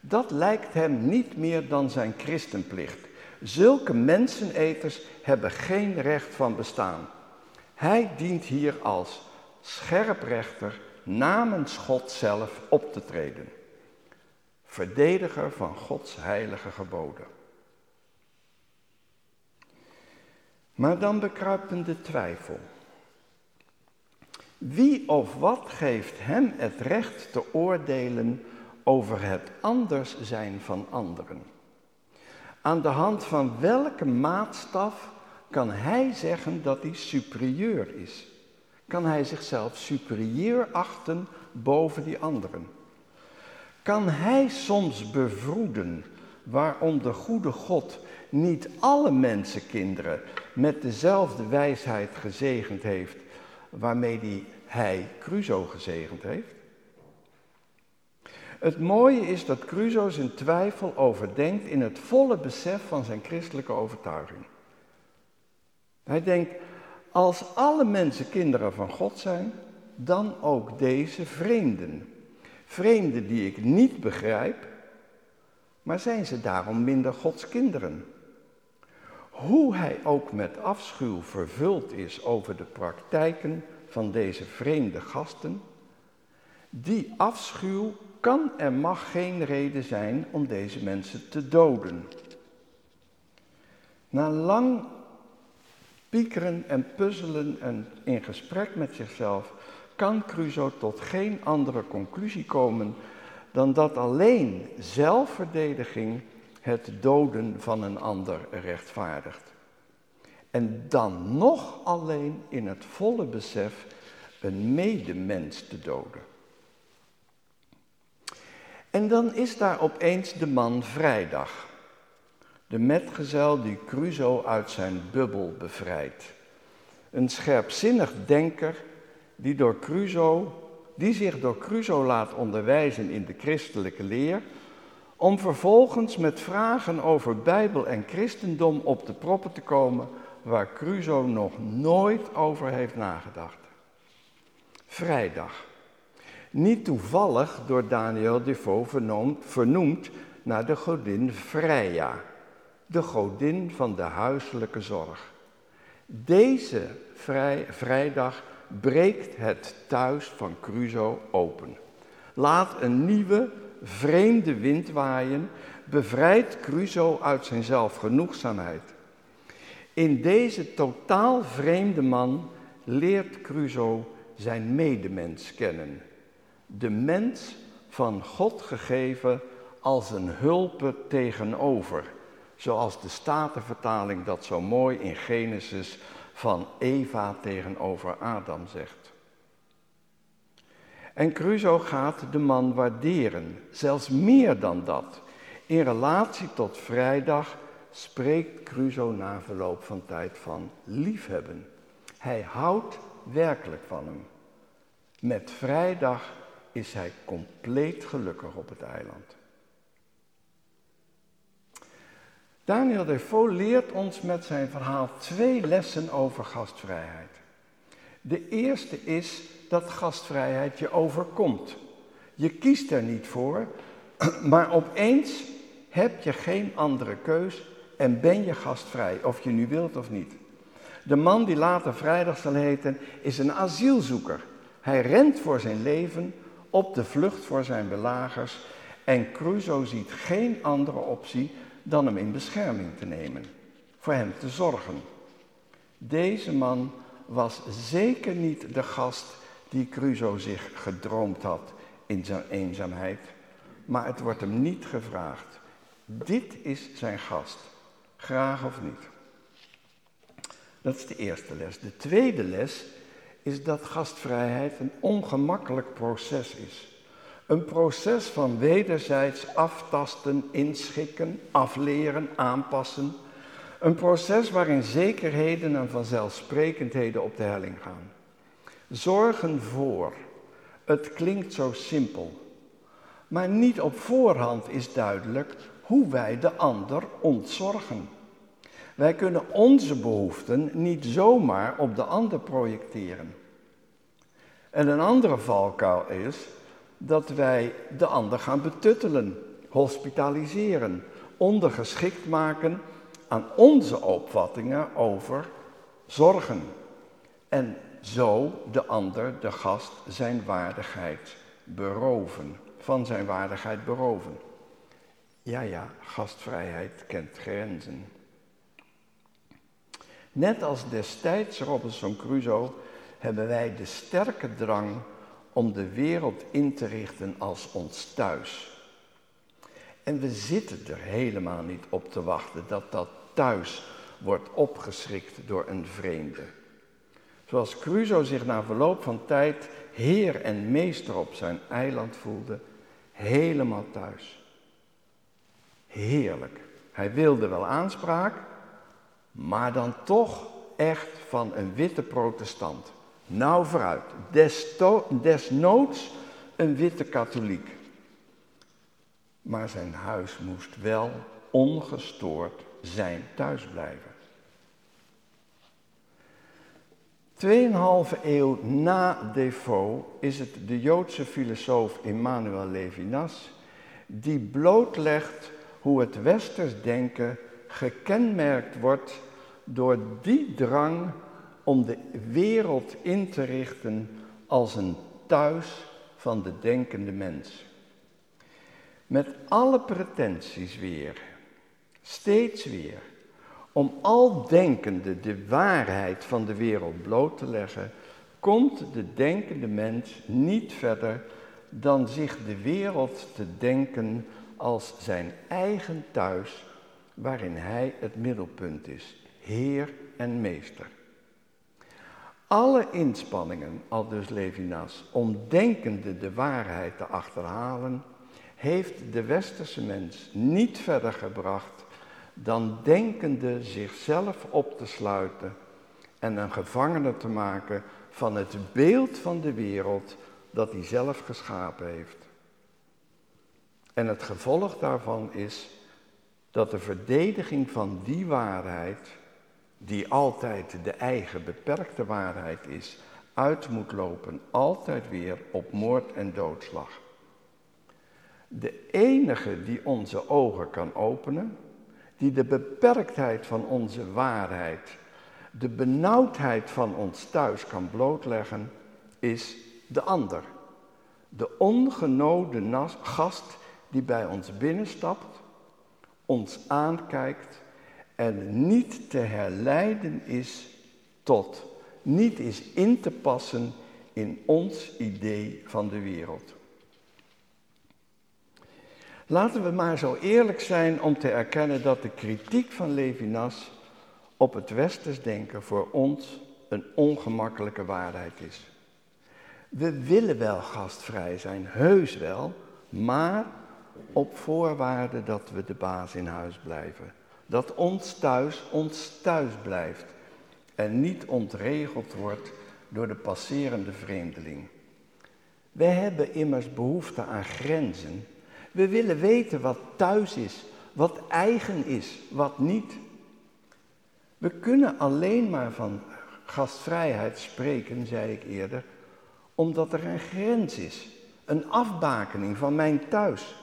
Dat 0.00 0.30
lijkt 0.30 0.74
hem 0.74 1.08
niet 1.08 1.36
meer 1.36 1.68
dan 1.68 1.90
zijn 1.90 2.14
christenplicht. 2.16 2.98
Zulke 3.40 3.94
menseneters 3.94 5.00
hebben 5.22 5.50
geen 5.50 6.00
recht 6.00 6.34
van 6.34 6.56
bestaan. 6.56 7.08
Hij 7.74 8.10
dient 8.16 8.44
hier 8.44 8.74
als 8.82 9.22
scherprechter 9.60 10.80
namens 11.02 11.76
God 11.76 12.10
zelf 12.10 12.60
op 12.68 12.92
te 12.92 13.04
treden. 13.04 13.48
Verdediger 14.64 15.50
van 15.50 15.76
Gods 15.76 16.16
heilige 16.16 16.70
geboden. 16.70 17.26
Maar 20.74 20.98
dan 20.98 21.20
bekruipt 21.20 21.86
de 21.86 22.00
twijfel. 22.00 22.58
Wie 24.58 25.08
of 25.08 25.34
wat 25.34 25.64
geeft 25.66 26.14
hem 26.18 26.52
het 26.56 26.80
recht 26.80 27.32
te 27.32 27.54
oordelen 27.54 28.44
over 28.82 29.22
het 29.22 29.50
anders 29.60 30.20
zijn 30.20 30.60
van 30.60 30.86
anderen? 30.90 31.42
Aan 32.60 32.82
de 32.82 32.88
hand 32.88 33.24
van 33.24 33.60
welke 33.60 34.04
maatstaf 34.04 35.12
kan 35.50 35.70
hij 35.70 36.12
zeggen 36.12 36.62
dat 36.62 36.82
hij 36.82 36.94
superieur 36.94 37.94
is? 37.96 38.31
Kan 38.92 39.06
hij 39.06 39.24
zichzelf 39.24 39.76
superieur 39.76 40.68
achten 40.72 41.28
boven 41.52 42.04
die 42.04 42.18
anderen? 42.18 42.66
Kan 43.82 44.08
hij 44.08 44.48
soms 44.48 45.10
bevroeden 45.10 46.04
waarom 46.42 47.02
de 47.02 47.12
goede 47.12 47.52
God 47.52 47.98
niet 48.28 48.68
alle 48.78 49.10
mensenkinderen 49.10 50.20
met 50.54 50.82
dezelfde 50.82 51.46
wijsheid 51.46 52.10
gezegend 52.14 52.82
heeft 52.82 53.16
waarmee 53.70 54.18
die 54.18 54.46
hij 54.66 55.08
Crusoe 55.18 55.68
gezegend 55.68 56.22
heeft? 56.22 56.54
Het 58.58 58.80
mooie 58.80 59.20
is 59.20 59.44
dat 59.44 59.64
Crusoe 59.64 60.10
zijn 60.10 60.34
twijfel 60.34 60.96
overdenkt 60.96 61.66
in 61.66 61.80
het 61.80 61.98
volle 61.98 62.36
besef 62.36 62.82
van 62.88 63.04
zijn 63.04 63.20
christelijke 63.22 63.72
overtuiging. 63.72 64.44
Hij 66.04 66.22
denkt, 66.22 66.54
als 67.12 67.54
alle 67.54 67.84
mensen 67.84 68.28
kinderen 68.28 68.72
van 68.72 68.90
God 68.90 69.18
zijn, 69.18 69.52
dan 69.94 70.34
ook 70.40 70.78
deze 70.78 71.26
vreemden. 71.26 72.08
Vreemden 72.64 73.26
die 73.26 73.46
ik 73.46 73.64
niet 73.64 74.00
begrijp, 74.00 74.66
maar 75.82 76.00
zijn 76.00 76.26
ze 76.26 76.40
daarom 76.40 76.84
minder 76.84 77.12
Gods 77.12 77.48
kinderen? 77.48 78.04
Hoe 79.30 79.74
hij 79.74 79.98
ook 80.04 80.32
met 80.32 80.58
afschuw 80.62 81.22
vervuld 81.22 81.92
is 81.92 82.24
over 82.24 82.56
de 82.56 82.64
praktijken 82.64 83.64
van 83.88 84.10
deze 84.10 84.44
vreemde 84.44 85.00
gasten, 85.00 85.60
die 86.70 87.14
afschuw 87.16 87.92
kan 88.20 88.50
en 88.56 88.74
mag 88.74 89.10
geen 89.10 89.44
reden 89.44 89.82
zijn 89.82 90.26
om 90.30 90.46
deze 90.46 90.82
mensen 90.82 91.28
te 91.28 91.48
doden. 91.48 92.08
Na 94.08 94.30
lang 94.30 94.84
piekeren 96.12 96.64
en 96.68 96.86
puzzelen 96.94 97.56
en 97.60 97.88
in 98.04 98.22
gesprek 98.22 98.74
met 98.74 98.94
zichzelf 98.94 99.52
kan 99.96 100.24
Crusoe 100.26 100.72
tot 100.78 101.00
geen 101.00 101.44
andere 101.44 101.86
conclusie 101.86 102.44
komen 102.44 102.94
dan 103.50 103.72
dat 103.72 103.96
alleen 103.96 104.68
zelfverdediging 104.78 106.20
het 106.60 106.90
doden 107.00 107.54
van 107.58 107.82
een 107.82 107.98
ander 107.98 108.40
rechtvaardigt. 108.50 109.42
En 110.50 110.84
dan 110.88 111.36
nog 111.36 111.84
alleen 111.84 112.42
in 112.48 112.66
het 112.66 112.84
volle 112.84 113.24
besef 113.24 113.86
een 114.40 114.74
medemens 114.74 115.68
te 115.68 115.78
doden. 115.78 116.22
En 118.90 119.08
dan 119.08 119.34
is 119.34 119.56
daar 119.56 119.80
opeens 119.80 120.32
de 120.32 120.46
man 120.46 120.82
Vrijdag, 120.82 121.66
de 122.72 122.78
metgezel 122.78 123.62
die 123.62 123.78
Crusoe 123.86 124.44
uit 124.44 124.70
zijn 124.70 125.00
bubbel 125.10 125.54
bevrijdt. 125.58 126.32
Een 127.10 127.28
scherpzinnig 127.28 128.12
denker 128.26 128.84
die, 129.36 129.54
door 129.54 129.78
Crusoe, 129.78 130.46
die 130.94 131.14
zich 131.14 131.40
door 131.40 131.58
Crusoe 131.58 132.04
laat 132.04 132.34
onderwijzen 132.34 133.10
in 133.10 133.24
de 133.24 133.34
christelijke 133.38 134.02
leer, 134.02 134.42
om 135.16 135.38
vervolgens 135.38 136.16
met 136.16 136.40
vragen 136.40 137.02
over 137.02 137.36
Bijbel 137.36 137.86
en 137.86 138.04
christendom 138.08 138.80
op 138.84 139.06
de 139.06 139.12
proppen 139.12 139.52
te 139.52 139.60
komen 139.60 140.08
waar 140.42 140.72
Crusoe 140.72 141.26
nog 141.26 141.52
nooit 141.70 142.34
over 142.34 142.68
heeft 142.68 142.96
nagedacht. 142.96 143.58
Vrijdag. 144.86 145.64
Niet 146.50 146.84
toevallig 146.84 147.60
door 147.66 147.88
Daniel 147.88 148.42
Defoe 148.42 148.86
vernoemd, 148.86 149.44
vernoemd 149.44 150.10
naar 150.42 150.66
de 150.66 150.76
godin 150.76 151.32
Freya, 151.32 152.30
de 152.92 153.02
godin 153.02 153.70
van 153.70 153.94
de 153.94 154.02
huiselijke 154.02 154.80
zorg. 154.80 155.32
Deze 156.06 156.86
vrij, 157.14 157.66
vrijdag 157.68 158.42
breekt 158.80 159.36
het 159.36 159.74
thuis 159.86 160.26
van 160.26 160.56
Crusoe 160.60 161.16
open. 161.30 161.76
Laat 162.34 162.82
een 162.82 163.04
nieuwe, 163.04 163.50
vreemde 163.82 164.54
wind 164.54 164.90
waaien, 164.90 165.50
bevrijdt 165.84 166.60
Crusoe 166.60 167.20
uit 167.20 167.44
zijn 167.44 167.62
zelfgenoegzaamheid. 167.62 168.94
In 169.94 170.22
deze 170.22 170.74
totaal 170.74 171.44
vreemde 171.44 172.02
man 172.02 172.50
leert 172.84 173.40
Crusoe 173.40 174.02
zijn 174.34 174.74
medemens 174.74 175.54
kennen. 175.54 176.02
De 176.66 176.90
mens 176.90 177.56
van 177.88 178.24
God 178.24 178.62
gegeven 178.62 179.40
als 179.80 180.10
een 180.10 180.28
hulpe 180.28 180.94
tegenover. 181.08 182.04
Zoals 182.62 183.00
de 183.00 183.08
Statenvertaling 183.08 184.24
dat 184.24 184.44
zo 184.44 184.60
mooi 184.60 184.98
in 184.98 185.16
Genesis 185.16 185.98
van 186.32 186.66
Eva 186.78 187.36
tegenover 187.40 188.16
Adam 188.16 188.66
zegt. 188.66 189.12
En 191.14 191.32
Crusoe 191.32 191.80
gaat 191.80 192.24
de 192.30 192.38
man 192.38 192.74
waarderen, 192.74 193.58
zelfs 193.70 194.08
meer 194.08 194.60
dan 194.60 194.84
dat. 194.84 195.22
In 195.66 195.80
relatie 195.80 196.52
tot 196.54 196.78
vrijdag 196.78 197.56
spreekt 197.90 198.62
Crusoe 198.62 199.12
na 199.12 199.40
verloop 199.40 199.82
van 199.82 200.06
tijd 200.06 200.38
van 200.38 200.70
liefhebben. 200.84 201.68
Hij 202.18 202.42
houdt 202.42 202.98
werkelijk 203.22 203.82
van 203.86 204.04
hem. 204.04 204.26
Met 205.20 205.50
vrijdag 205.50 206.32
is 206.72 206.92
hij 206.92 207.12
compleet 207.24 208.04
gelukkig 208.04 208.54
op 208.54 208.68
het 208.68 208.82
eiland. 208.82 209.41
Daniel 212.64 213.04
Defoe 213.04 213.52
leert 213.52 213.92
ons 213.92 214.20
met 214.20 214.44
zijn 214.44 214.68
verhaal 214.68 215.10
twee 215.18 215.66
lessen 215.66 216.10
over 216.10 216.44
gastvrijheid. 216.44 217.30
De 218.20 218.48
eerste 218.48 219.04
is 219.04 219.42
dat 219.68 219.90
gastvrijheid 219.90 220.78
je 220.78 220.92
overkomt. 220.92 221.76
Je 222.34 222.50
kiest 222.50 222.90
er 222.90 223.02
niet 223.02 223.26
voor, 223.26 223.66
maar 224.52 224.72
opeens 224.72 225.42
heb 225.88 226.22
je 226.22 226.32
geen 226.32 226.72
andere 226.74 227.16
keus 227.16 227.62
en 227.96 228.20
ben 228.20 228.44
je 228.44 228.54
gastvrij, 228.54 229.18
of 229.22 229.40
je 229.40 229.50
nu 229.50 229.66
wilt 229.66 229.96
of 229.96 230.10
niet. 230.10 230.32
De 231.02 231.16
man 231.16 231.44
die 231.44 231.56
later 231.56 231.94
vrijdag 231.94 232.38
zal 232.38 232.54
heten, 232.54 232.98
is 233.22 233.38
een 233.38 233.52
asielzoeker. 233.52 234.44
Hij 234.80 235.00
rent 235.00 235.40
voor 235.40 235.60
zijn 235.60 235.82
leven, 235.82 236.34
op 236.70 236.94
de 236.94 237.04
vlucht 237.04 237.44
voor 237.44 237.64
zijn 237.64 237.88
belagers 237.88 238.58
en 239.04 239.32
Crusoe 239.32 239.86
ziet 239.86 240.10
geen 240.10 240.58
andere 240.62 240.98
optie 240.98 241.50
dan 241.82 242.06
hem 242.06 242.16
in 242.16 242.32
bescherming 242.32 242.88
te 242.98 243.06
nemen, 243.06 243.44
voor 243.98 244.12
hem 244.12 244.32
te 244.38 244.48
zorgen. 244.48 245.02
Deze 245.98 246.52
man 246.52 246.92
was 247.26 247.60
zeker 247.88 248.34
niet 248.34 248.74
de 248.74 248.82
gast 248.82 249.24
die 249.68 249.88
Crusoe 249.88 250.38
zich 250.38 250.70
gedroomd 250.74 251.42
had 251.42 251.72
in 252.06 252.24
zijn 252.24 252.44
eenzaamheid, 252.50 253.20
maar 253.84 254.06
het 254.06 254.20
wordt 254.20 254.40
hem 254.40 254.62
niet 254.62 254.84
gevraagd. 254.84 255.60
Dit 256.04 256.54
is 256.62 256.88
zijn 256.94 257.18
gast, 257.18 257.58
graag 258.16 258.64
of 258.64 258.82
niet. 258.82 259.10
Dat 260.80 260.96
is 260.96 261.06
de 261.06 261.16
eerste 261.16 261.54
les. 261.54 261.78
De 261.78 261.96
tweede 261.96 262.44
les 262.44 262.84
is 263.42 263.64
dat 263.64 263.82
gastvrijheid 263.82 264.80
een 264.80 264.92
ongemakkelijk 265.00 265.94
proces 265.94 266.54
is. 266.54 266.91
Een 267.46 267.64
proces 267.64 268.26
van 268.26 268.58
wederzijds 268.58 269.54
aftasten, 269.54 270.48
inschikken, 270.50 271.40
afleren, 271.50 272.28
aanpassen. 272.36 273.12
Een 273.80 273.94
proces 273.94 274.50
waarin 274.50 274.82
zekerheden 274.82 275.76
en 275.76 275.90
vanzelfsprekendheden 275.90 277.22
op 277.22 277.36
de 277.36 277.42
helling 277.42 277.76
gaan. 277.82 278.10
Zorgen 278.88 279.62
voor. 279.62 280.12
Het 280.84 281.12
klinkt 281.12 281.52
zo 281.52 281.72
simpel. 281.72 282.40
Maar 283.28 283.48
niet 283.48 283.80
op 283.80 283.98
voorhand 283.98 284.68
is 284.68 284.92
duidelijk 284.92 285.56
hoe 285.82 286.08
wij 286.08 286.38
de 286.38 286.52
ander 286.52 287.02
ontzorgen. 287.20 288.08
Wij 288.94 289.14
kunnen 289.14 289.50
onze 289.52 290.00
behoeften 290.00 290.70
niet 290.72 291.04
zomaar 291.04 291.74
op 291.78 291.96
de 291.96 292.04
ander 292.04 292.38
projecteren. 292.38 293.34
En 294.70 294.88
een 294.88 295.00
andere 295.00 295.38
valkuil 295.38 296.06
is 296.08 296.36
dat 297.04 297.28
wij 297.28 297.74
de 297.98 298.06
ander 298.06 298.38
gaan 298.38 298.62
betuttelen, 298.62 299.38
hospitaliseren, 299.68 301.04
ondergeschikt 301.36 302.28
maken 302.28 302.80
aan 303.28 303.44
onze 303.56 304.00
opvattingen 304.00 304.96
over 304.96 305.48
zorgen. 306.06 306.62
En 307.48 307.76
zo 308.00 308.62
de 308.70 308.84
ander, 308.86 309.40
de 309.40 309.52
gast, 309.52 309.92
zijn 310.08 310.44
waardigheid 310.44 311.36
beroven, 311.64 312.56
van 312.78 313.06
zijn 313.06 313.26
waardigheid 313.26 313.84
beroven. 313.84 314.38
Ja, 315.42 315.60
ja, 315.60 315.88
gastvrijheid 316.00 317.04
kent 317.06 317.38
grenzen. 317.38 318.04
Net 320.32 320.62
als 320.62 320.90
destijds 320.90 321.60
Robinson 321.60 322.16
Crusoe 322.16 322.70
hebben 323.18 323.48
wij 323.48 323.74
de 323.76 323.84
sterke 323.84 324.54
drang 324.54 324.96
om 325.52 325.72
de 325.72 325.88
wereld 325.88 326.44
in 326.50 326.74
te 326.74 326.86
richten 326.86 327.34
als 327.38 327.72
ons 327.72 328.12
thuis. 328.14 328.80
En 330.02 330.20
we 330.20 330.30
zitten 330.30 330.78
er 330.86 330.98
helemaal 330.98 331.62
niet 331.62 331.84
op 331.88 332.12
te 332.12 332.22
wachten 332.22 332.64
dat 332.66 332.92
dat 332.92 333.08
thuis 333.34 333.82
wordt 334.18 334.48
opgeschrikt 334.54 335.38
door 335.46 335.64
een 335.68 335.86
vreemde. 335.86 336.42
Zoals 337.46 337.78
Crusoe 337.78 338.24
zich 338.24 338.46
na 338.46 338.62
verloop 338.62 339.02
van 339.02 339.24
tijd 339.26 339.68
heer 339.92 340.42
en 340.42 340.70
meester 340.70 341.16
op 341.16 341.34
zijn 341.34 341.60
eiland 341.68 342.16
voelde, 342.16 342.58
helemaal 343.12 343.84
thuis. 343.92 344.42
Heerlijk. 345.86 346.60
Hij 346.92 347.12
wilde 347.12 347.48
wel 347.48 347.66
aanspraak, 347.66 348.34
maar 349.32 349.72
dan 349.72 349.94
toch 350.04 350.46
echt 350.76 351.08
van 351.28 351.52
een 351.54 351.74
witte 351.74 352.02
protestant. 352.02 352.92
Nou 353.32 353.66
vooruit, 353.66 354.02
desnoods 355.22 356.10
een 356.56 356.76
witte 356.76 357.04
katholiek. 357.04 357.68
Maar 359.42 359.68
zijn 359.68 359.94
huis 359.94 360.38
moest 360.38 360.82
wel 360.82 361.10
ongestoord 361.50 362.64
zijn 362.80 363.24
thuisblijven. 363.34 364.10
Tweeënhalve 367.34 368.18
eeuw 368.24 368.58
na 368.62 369.30
Defoe 369.34 370.02
is 370.20 370.38
het 370.38 370.56
de 370.66 370.80
Joodse 370.80 371.24
filosoof 371.24 371.98
Emmanuel 372.04 372.66
Levinas 372.66 373.50
die 374.06 374.38
blootlegt 374.38 375.50
hoe 375.80 376.00
het 376.00 376.22
westers 376.22 376.82
denken 376.82 377.38
gekenmerkt 377.66 378.80
wordt 378.80 379.20
door 379.64 379.98
die 380.20 380.54
drang 380.54 381.10
om 381.64 381.84
de 381.84 381.96
wereld 382.30 382.96
in 383.02 383.30
te 383.30 383.42
richten 383.42 384.08
als 384.46 384.76
een 384.76 384.96
thuis 385.26 385.84
van 386.16 386.42
de 386.42 386.52
denkende 386.60 387.12
mens. 387.12 387.64
Met 389.06 389.28
alle 389.48 389.80
pretenties 389.80 390.78
weer, 390.78 391.22
steeds 392.02 392.64
weer, 392.64 393.02
om 393.72 393.92
al 394.02 394.46
denkende 394.48 395.20
de 395.20 395.46
waarheid 395.46 396.24
van 396.24 396.44
de 396.44 396.54
wereld 396.54 397.02
bloot 397.02 397.38
te 397.38 397.46
leggen, 397.46 397.90
komt 398.40 398.92
de 398.92 399.14
denkende 399.14 399.66
mens 399.66 400.22
niet 400.26 400.72
verder 400.72 401.24
dan 401.68 402.08
zich 402.08 402.44
de 402.44 402.62
wereld 402.62 403.28
te 403.34 403.46
denken 403.58 404.26
als 404.56 404.94
zijn 404.98 405.32
eigen 405.48 406.04
thuis, 406.10 406.64
waarin 407.14 407.56
hij 407.56 407.94
het 407.98 408.16
middelpunt 408.16 408.88
is, 408.88 409.16
Heer 409.40 409.92
en 410.16 410.40
Meester. 410.40 410.86
Alle 412.52 412.86
inspanningen, 412.90 413.82
al 413.88 414.08
dus 414.08 414.28
Levinas, 414.28 415.04
om 415.12 415.38
denkende 415.48 416.18
de 416.18 416.34
waarheid 416.34 416.96
te 416.96 417.04
achterhalen, 417.04 418.02
heeft 418.54 419.12
de 419.12 419.22
westerse 419.22 419.82
mens 419.82 420.30
niet 420.32 420.78
verder 420.78 421.12
gebracht 421.12 421.84
dan 422.34 422.78
denkende 422.82 423.62
zichzelf 423.62 424.46
op 424.50 424.78
te 424.78 424.86
sluiten 424.86 425.56
en 426.18 426.36
een 426.36 426.52
gevangene 426.52 427.16
te 427.16 427.28
maken 427.28 427.82
van 428.10 428.34
het 428.34 428.56
beeld 428.72 429.18
van 429.18 429.40
de 429.40 429.52
wereld 429.52 430.16
dat 430.50 430.72
hij 430.72 430.84
zelf 430.84 431.20
geschapen 431.20 431.86
heeft. 431.86 432.18
En 433.94 434.06
het 434.06 434.22
gevolg 434.22 434.78
daarvan 434.78 435.32
is 435.32 435.70
dat 436.50 436.70
de 436.70 436.78
verdediging 436.78 437.70
van 437.70 438.00
die 438.04 438.26
waarheid 438.26 439.20
die 439.84 440.08
altijd 440.08 440.76
de 440.84 440.90
eigen 440.90 441.44
beperkte 441.44 442.04
waarheid 442.04 442.66
is, 442.66 442.98
uit 443.34 443.68
moet 443.68 443.92
lopen, 443.92 444.40
altijd 444.50 445.08
weer 445.08 445.38
op 445.50 445.72
moord 445.72 446.12
en 446.12 446.32
doodslag. 446.34 447.00
De 448.48 448.90
enige 448.90 449.62
die 449.62 449.86
onze 449.86 450.28
ogen 450.28 450.70
kan 450.70 450.94
openen, 450.94 451.56
die 452.16 452.32
de 452.32 452.44
beperktheid 452.44 453.46
van 453.46 453.66
onze 453.66 454.12
waarheid 454.12 455.00
de 455.58 455.68
benauwdheid 455.68 456.70
van 456.70 456.94
ons 456.94 457.24
thuis 457.24 457.66
kan 457.66 457.90
blootleggen, 457.90 458.72
is 459.18 459.56
de 459.86 460.02
ander. 460.02 460.42
De 461.28 461.58
ongenode 461.58 462.88
gast 463.02 463.58
die 463.88 464.02
bij 464.02 464.26
ons 464.26 464.56
binnenstapt, 464.56 465.40
ons 466.26 466.68
aankijkt 466.68 467.61
en 468.14 468.66
niet 468.66 469.10
te 469.10 469.18
herleiden 469.18 470.22
is 470.26 470.66
tot, 471.22 471.64
niet 472.02 472.38
is 472.38 472.62
in 472.62 473.00
te 473.00 473.10
passen 473.10 473.72
in 474.12 474.42
ons 474.46 474.96
idee 474.96 475.62
van 475.66 475.88
de 475.88 476.00
wereld. 476.00 476.54
Laten 479.26 479.62
we 479.62 479.70
maar 479.70 479.98
zo 479.98 480.14
eerlijk 480.14 480.60
zijn 480.60 481.02
om 481.02 481.18
te 481.18 481.30
erkennen 481.30 481.82
dat 481.82 482.02
de 482.02 482.10
kritiek 482.10 482.72
van 482.72 482.94
Levinas 482.94 483.70
op 484.36 484.54
het 484.54 484.70
westers 484.70 485.22
denken 485.22 485.62
voor 485.62 485.88
ons 485.90 486.40
een 486.68 486.84
ongemakkelijke 486.94 487.84
waarheid 487.84 488.40
is. 488.40 488.70
We 489.68 490.02
willen 490.04 490.38
wel 490.38 490.60
gastvrij 490.60 491.38
zijn, 491.38 491.66
heus 491.66 492.16
wel, 492.16 492.52
maar 492.88 493.46
op 494.12 494.36
voorwaarde 494.36 495.22
dat 495.22 495.50
we 495.50 495.64
de 495.64 495.74
baas 495.74 496.14
in 496.14 496.26
huis 496.26 496.58
blijven. 496.64 497.12
Dat 497.52 497.74
ons 497.74 498.14
thuis 498.14 498.62
ons 498.70 499.18
thuis 499.22 499.52
blijft 499.62 500.04
en 500.74 501.00
niet 501.00 501.24
ontregeld 501.24 502.14
wordt 502.14 502.52
door 502.88 503.08
de 503.08 503.14
passerende 503.14 503.92
vreemdeling. 503.92 504.66
We 505.72 505.84
hebben 505.84 506.34
immers 506.34 506.72
behoefte 506.72 507.24
aan 507.24 507.44
grenzen. 507.44 508.26
We 508.70 508.88
willen 508.88 509.20
weten 509.20 509.60
wat 509.60 509.78
thuis 509.96 510.36
is, 510.36 510.64
wat 510.92 511.20
eigen 511.28 511.86
is, 511.86 512.18
wat 512.30 512.58
niet. 512.58 512.92
We 514.38 514.50
kunnen 514.50 514.98
alleen 514.98 515.50
maar 515.50 515.72
van 515.72 516.00
gastvrijheid 516.44 517.38
spreken, 517.38 518.06
zei 518.06 518.32
ik 518.32 518.44
eerder, 518.44 518.84
omdat 519.54 519.92
er 519.92 520.06
een 520.06 520.18
grens 520.18 520.78
is, 520.78 521.08
een 521.44 521.70
afbakening 521.70 522.56
van 522.56 522.74
mijn 522.74 523.08
thuis. 523.08 523.54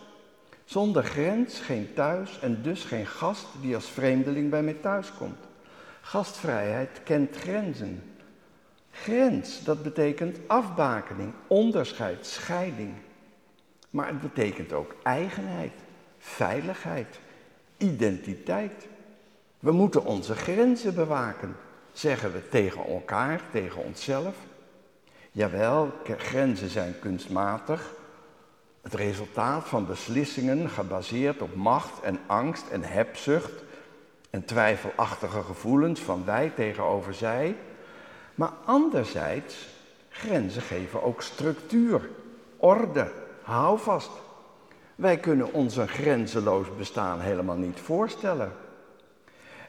Zonder 0.70 1.04
grens 1.04 1.60
geen 1.60 1.94
thuis 1.94 2.40
en 2.40 2.62
dus 2.62 2.84
geen 2.84 3.06
gast 3.06 3.48
die 3.62 3.76
als 3.76 3.90
vreemdeling 3.90 4.50
bij 4.50 4.64
mij 4.64 4.74
thuis 4.74 5.14
komt. 5.18 5.38
Gastvrijheid 6.02 7.04
kent 7.04 7.36
grenzen. 7.36 8.04
Grens, 8.92 9.64
dat 9.64 9.84
betekent 9.84 10.38
afbakening, 10.48 11.34
onderscheid, 11.48 12.26
scheiding. 12.26 12.94
Maar 13.90 14.08
het 14.08 14.22
betekent 14.22 14.74
ook 14.74 14.96
eigenheid, 15.04 15.74
veiligheid, 16.18 17.20
identiteit. 17.78 18.88
We 19.60 19.72
moeten 19.72 20.06
onze 20.06 20.36
grenzen 20.36 20.96
bewaken, 20.96 21.56
zeggen 21.92 22.34
we 22.34 22.50
tegen 22.50 22.86
elkaar, 22.86 23.42
tegen 23.52 23.84
onszelf. 23.84 24.36
Jawel, 25.32 25.92
grenzen 26.18 26.70
zijn 26.70 27.00
kunstmatig, 27.00 27.94
het 28.82 28.94
resultaat 28.94 29.68
van 29.68 29.86
beslissingen 29.86 30.70
gebaseerd 30.70 31.42
op 31.42 31.56
macht 31.56 32.02
en 32.02 32.20
angst 32.26 32.68
en 32.68 32.84
hebzucht 32.84 33.64
en 34.30 34.46
twijfelachtige 34.46 35.42
gevoelens 35.42 36.00
van 36.00 36.26
wij 36.26 36.52
tegenover 36.56 37.14
zij. 37.14 37.56
Maar 38.36 38.52
anderzijds, 38.66 39.68
grenzen 40.10 40.62
geven 40.62 41.04
ook 41.04 41.22
structuur, 41.22 42.10
orde, 42.58 43.12
houvast. 43.42 44.12
Wij 44.96 45.18
kunnen 45.18 45.54
ons 45.54 45.76
een 45.76 45.88
grenzeloos 45.88 46.68
bestaan 46.78 47.20
helemaal 47.20 47.58
niet 47.58 47.80
voorstellen. 47.80 48.52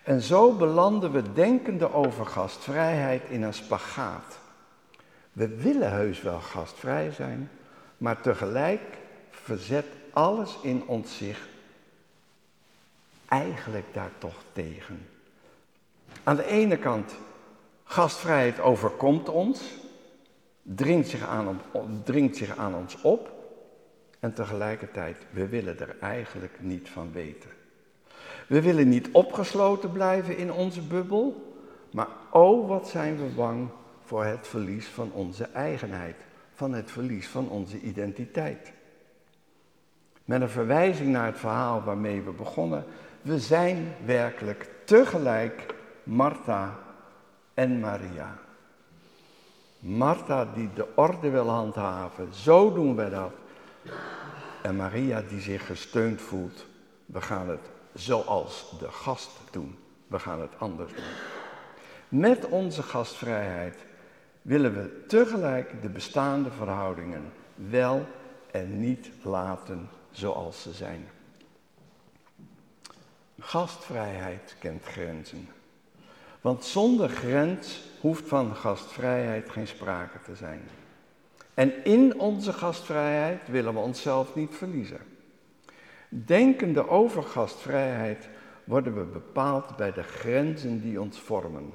En 0.03 0.20
zo 0.20 0.53
belanden 0.53 1.12
we 1.12 1.33
denkende 1.33 1.92
over 1.92 2.27
gastvrijheid 2.27 3.23
in 3.29 3.42
een 3.42 3.55
spagaat. 3.55 4.38
We 5.33 5.49
willen 5.49 5.90
heus 5.90 6.23
wel 6.23 6.40
gastvrij 6.40 7.11
zijn, 7.11 7.51
maar 7.96 8.20
tegelijk 8.20 8.83
verzet 9.42 9.87
alles 10.12 10.59
in 10.62 10.87
ons 10.87 11.16
zich 11.16 11.48
eigenlijk 13.29 13.87
daar 13.92 14.11
toch 14.18 14.42
tegen. 14.53 15.07
Aan 16.22 16.37
de 16.37 16.46
ene 16.46 16.79
kant, 16.79 17.14
gastvrijheid 17.85 18.61
overkomt 18.61 19.29
ons, 19.29 19.61
dringt 20.62 21.09
zich 21.09 21.26
aan, 21.26 21.61
dringt 22.05 22.37
zich 22.37 22.57
aan 22.57 22.74
ons 22.74 23.00
op. 23.03 23.38
En 24.20 24.35
tegelijkertijd, 24.35 25.16
we 25.31 25.48
willen 25.48 25.79
er 25.79 25.96
eigenlijk 26.00 26.57
niet 26.61 26.88
van 26.88 27.12
weten. 27.12 27.50
We 28.46 28.61
willen 28.62 28.88
niet 28.88 29.09
opgesloten 29.12 29.92
blijven 29.92 30.37
in 30.37 30.53
onze 30.53 30.81
bubbel, 30.81 31.55
maar 31.90 32.09
oh 32.31 32.68
wat 32.68 32.88
zijn 32.88 33.16
we 33.16 33.35
bang 33.35 33.68
voor 34.05 34.24
het 34.24 34.46
verlies 34.46 34.87
van 34.87 35.12
onze 35.12 35.44
eigenheid, 35.44 36.16
van 36.55 36.72
het 36.72 36.90
verlies 36.90 37.29
van 37.29 37.48
onze 37.48 37.81
identiteit. 37.81 38.72
Met 40.31 40.40
een 40.40 40.49
verwijzing 40.49 41.09
naar 41.09 41.27
het 41.27 41.38
verhaal 41.38 41.83
waarmee 41.83 42.23
we 42.23 42.31
begonnen, 42.31 42.85
we 43.23 43.38
zijn 43.38 43.95
werkelijk 44.05 44.71
tegelijk 44.85 45.75
Martha 46.03 46.79
en 47.55 47.81
Maria. 47.81 48.38
Martha 49.79 50.49
die 50.55 50.71
de 50.75 50.87
orde 50.95 51.31
wil 51.31 51.49
handhaven, 51.49 52.35
zo 52.35 52.73
doen 52.73 52.97
we 52.97 53.11
dat. 53.11 53.33
En 54.62 54.77
Maria 54.77 55.23
die 55.29 55.40
zich 55.40 55.66
gesteund 55.66 56.21
voelt, 56.21 56.66
we 57.07 57.21
gaan 57.21 57.49
het 57.49 57.71
zoals 57.93 58.75
de 58.79 58.90
gast 58.90 59.31
doen. 59.51 59.79
We 60.07 60.19
gaan 60.19 60.40
het 60.40 60.59
anders 60.59 60.93
doen. 60.95 61.05
Met 62.21 62.49
onze 62.49 62.83
gastvrijheid 62.83 63.79
willen 64.43 64.75
we 64.75 65.05
tegelijk 65.07 65.83
de 65.83 65.88
bestaande 65.88 66.51
verhoudingen 66.51 67.33
wel 67.55 68.07
en 68.51 68.81
niet 68.81 69.11
laten 69.23 69.88
zoals 70.11 70.62
ze 70.62 70.73
zijn. 70.73 71.09
Gastvrijheid 73.38 74.57
kent 74.59 74.85
grenzen. 74.85 75.49
Want 76.40 76.64
zonder 76.64 77.09
grens 77.09 77.81
hoeft 78.01 78.29
van 78.29 78.57
gastvrijheid 78.57 79.51
geen 79.51 79.66
sprake 79.66 80.20
te 80.20 80.35
zijn. 80.35 80.62
En 81.55 81.85
in 81.85 82.20
onze 82.20 82.53
gastvrijheid 82.53 83.49
willen 83.49 83.75
we 83.75 83.81
onszelf 83.81 84.35
niet 84.35 84.55
verliezen. 84.55 85.01
Denkende 86.09 86.88
over 86.88 87.23
gastvrijheid 87.23 88.29
worden 88.64 88.94
we 88.94 89.05
bepaald 89.05 89.77
bij 89.77 89.92
de 89.92 90.03
grenzen 90.03 90.81
die 90.81 91.01
ons 91.01 91.20
vormen. 91.20 91.73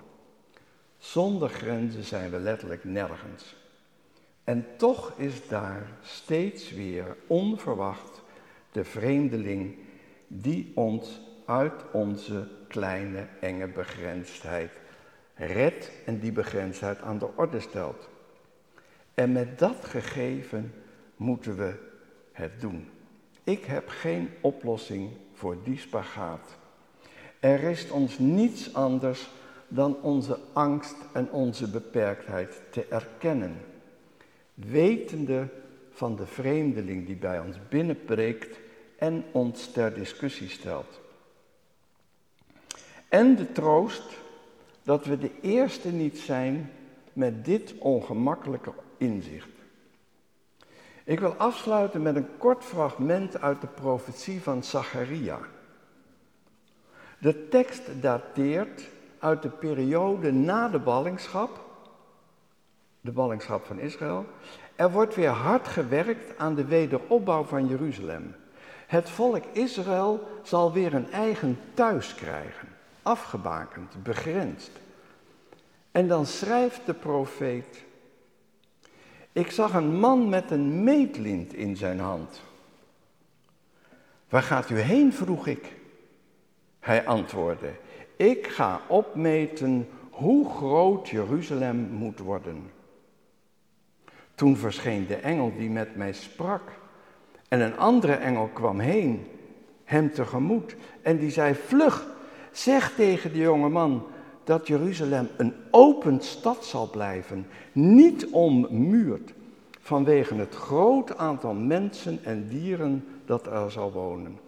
Zonder 0.97 1.49
grenzen 1.49 2.03
zijn 2.03 2.31
we 2.31 2.39
letterlijk 2.39 2.83
nergens. 2.83 3.55
En 4.43 4.65
toch 4.77 5.13
is 5.17 5.47
daar 5.47 5.87
steeds 6.01 6.71
weer 6.71 7.17
onverwacht 7.27 8.14
de 8.75 8.83
vreemdeling 8.83 9.75
die 10.27 10.71
ons 10.73 11.21
uit 11.45 11.83
onze 11.91 12.47
kleine 12.67 13.27
enge 13.41 13.67
begrensdheid 13.67 14.71
redt 15.35 15.91
en 16.05 16.19
die 16.19 16.31
begrensdheid 16.31 17.01
aan 17.01 17.17
de 17.17 17.27
orde 17.35 17.59
stelt. 17.59 18.09
En 19.13 19.31
met 19.31 19.59
dat 19.59 19.85
gegeven 19.85 20.73
moeten 21.15 21.57
we 21.57 21.73
het 22.31 22.61
doen. 22.61 22.89
Ik 23.43 23.65
heb 23.65 23.87
geen 23.87 24.29
oplossing 24.41 25.09
voor 25.33 25.57
die 25.63 25.77
spagaat. 25.77 26.57
Er 27.39 27.59
rest 27.59 27.91
ons 27.91 28.19
niets 28.19 28.73
anders 28.73 29.29
dan 29.67 30.01
onze 30.01 30.39
angst 30.53 30.95
en 31.13 31.31
onze 31.31 31.69
beperktheid 31.69 32.61
te 32.69 32.85
erkennen. 32.89 33.57
Wetende 34.53 35.49
van 35.89 36.15
de 36.15 36.25
vreemdeling 36.25 37.05
die 37.05 37.15
bij 37.15 37.39
ons 37.39 37.57
binnenpreekt 37.69 38.63
en 39.05 39.23
ons 39.31 39.71
ter 39.71 39.93
discussie 39.93 40.49
stelt. 40.49 40.99
En 43.09 43.35
de 43.35 43.51
troost 43.51 44.17
dat 44.83 45.05
we 45.05 45.17
de 45.17 45.31
eerste 45.41 45.89
niet 45.89 46.17
zijn 46.17 46.71
met 47.13 47.45
dit 47.45 47.73
ongemakkelijke 47.79 48.73
inzicht. 48.97 49.49
Ik 51.03 51.19
wil 51.19 51.33
afsluiten 51.33 52.01
met 52.01 52.15
een 52.15 52.37
kort 52.37 52.63
fragment 52.63 53.41
uit 53.41 53.61
de 53.61 53.67
profetie 53.67 54.41
van 54.41 54.63
Zacharia. 54.63 55.39
De 57.17 57.47
tekst 57.47 58.01
dateert 58.01 58.89
uit 59.19 59.41
de 59.41 59.49
periode 59.49 60.31
na 60.31 60.69
de 60.69 60.79
ballingschap, 60.79 61.65
de 63.01 63.11
ballingschap 63.11 63.65
van 63.65 63.79
Israël. 63.79 64.25
Er 64.75 64.91
wordt 64.91 65.15
weer 65.15 65.29
hard 65.29 65.67
gewerkt 65.67 66.37
aan 66.37 66.55
de 66.55 66.65
wederopbouw 66.65 67.43
van 67.43 67.67
Jeruzalem. 67.67 68.35
Het 68.87 69.09
volk 69.09 69.43
Israël 69.51 70.27
zal 70.43 70.73
weer 70.73 70.93
een 70.93 71.11
eigen 71.11 71.59
thuis 71.73 72.15
krijgen, 72.15 72.67
afgebakend, 73.01 74.03
begrensd. 74.03 74.71
En 75.91 76.07
dan 76.07 76.25
schrijft 76.25 76.81
de 76.85 76.93
profeet 76.93 77.85
ik 79.35 79.51
zag 79.51 79.73
een 79.73 79.99
man 79.99 80.29
met 80.29 80.51
een 80.51 80.83
meetlint 80.83 81.53
in 81.53 81.77
zijn 81.77 81.99
hand. 81.99 82.41
Waar 84.29 84.41
gaat 84.41 84.69
u 84.69 84.79
heen? 84.79 85.13
vroeg 85.13 85.47
ik. 85.47 85.75
Hij 86.79 87.05
antwoordde: 87.05 87.71
Ik 88.15 88.47
ga 88.47 88.81
opmeten 88.87 89.87
hoe 90.09 90.49
groot 90.49 91.09
Jeruzalem 91.09 91.77
moet 91.77 92.19
worden. 92.19 92.71
Toen 94.35 94.57
verscheen 94.57 95.07
de 95.07 95.15
engel 95.15 95.53
die 95.57 95.69
met 95.69 95.95
mij 95.95 96.13
sprak. 96.13 96.71
En 97.55 97.61
een 97.61 97.77
andere 97.77 98.13
engel 98.13 98.49
kwam 98.53 98.79
heen, 98.79 99.27
hem 99.83 100.11
tegemoet. 100.13 100.75
En 101.01 101.17
die 101.17 101.31
zei: 101.31 101.53
Vlug, 101.53 102.07
zeg 102.51 102.93
tegen 102.95 103.33
de 103.33 103.39
jonge 103.39 103.69
man 103.69 104.05
dat 104.43 104.67
Jeruzalem 104.67 105.27
een 105.37 105.53
open 105.71 106.21
stad 106.21 106.65
zal 106.65 106.89
blijven, 106.89 107.47
niet 107.71 108.27
ommuurd, 108.27 109.33
vanwege 109.79 110.35
het 110.35 110.55
groot 110.55 111.17
aantal 111.17 111.53
mensen 111.53 112.19
en 112.23 112.47
dieren 112.47 113.05
dat 113.25 113.47
er 113.47 113.71
zal 113.71 113.91
wonen. 113.91 114.39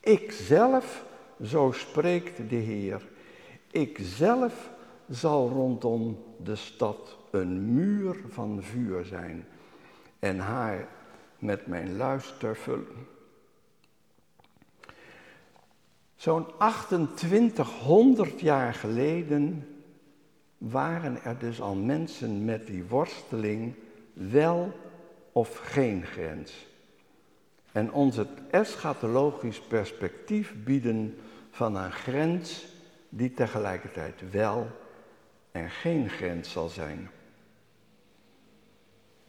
Ik 0.00 0.32
zelf, 0.32 1.04
zo 1.42 1.72
spreekt 1.72 2.48
de 2.48 2.56
Heer, 2.56 3.08
ik 3.70 3.98
zelf 4.02 4.70
zal 5.08 5.48
rondom 5.48 6.18
de 6.44 6.56
stad 6.56 7.16
een 7.30 7.74
muur 7.74 8.16
van 8.28 8.62
vuur 8.62 9.04
zijn 9.04 9.46
en 10.18 10.38
haar 10.38 10.88
met 11.38 11.66
mijn 11.66 11.96
luister 11.96 12.56
vullen. 12.56 13.06
Zo'n 16.16 16.46
2800 17.14 18.40
jaar 18.40 18.74
geleden 18.74 19.68
waren 20.58 21.22
er 21.22 21.38
dus 21.38 21.60
al 21.60 21.74
mensen 21.74 22.44
met 22.44 22.66
die 22.66 22.84
worsteling 22.84 23.74
wel 24.12 24.72
of 25.32 25.56
geen 25.56 26.06
grens. 26.06 26.66
En 27.72 27.92
ons 27.92 28.16
het 28.16 28.28
eschatologisch 28.50 29.60
perspectief 29.60 30.54
bieden 30.64 31.18
van 31.50 31.76
een 31.76 31.92
grens 31.92 32.66
die 33.08 33.34
tegelijkertijd 33.34 34.30
wel 34.30 34.66
en 35.52 35.70
geen 35.70 36.08
grens 36.08 36.50
zal 36.50 36.68
zijn. 36.68 37.10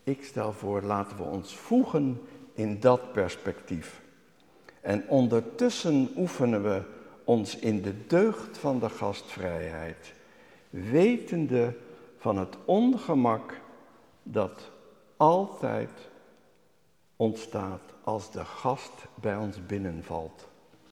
Ik 0.10 0.24
stel 0.24 0.54
voor, 0.54 0.82
laten 0.82 1.18
we 1.18 1.24
ons 1.24 1.56
voegen 1.56 2.22
in 2.54 2.80
dat 2.80 3.12
perspectief. 3.12 4.02
En 4.82 5.08
ondertussen 5.08 6.10
oefenen 6.18 6.64
we 6.64 6.82
ons 7.24 7.56
in 7.56 7.82
de 7.82 8.06
deugd 8.08 8.58
van 8.58 8.80
de 8.80 8.90
gastvrijheid, 8.90 10.14
wetende 10.70 11.76
van 12.18 12.38
het 12.38 12.58
ongemak 12.66 13.62
dat 14.24 14.72
altijd 15.18 16.10
ontstaat 17.16 17.94
als 18.04 18.32
de 18.32 18.46
gast 18.46 19.06
bij 19.16 19.36
ons 19.36 19.66
binnenvalt. 19.66 20.48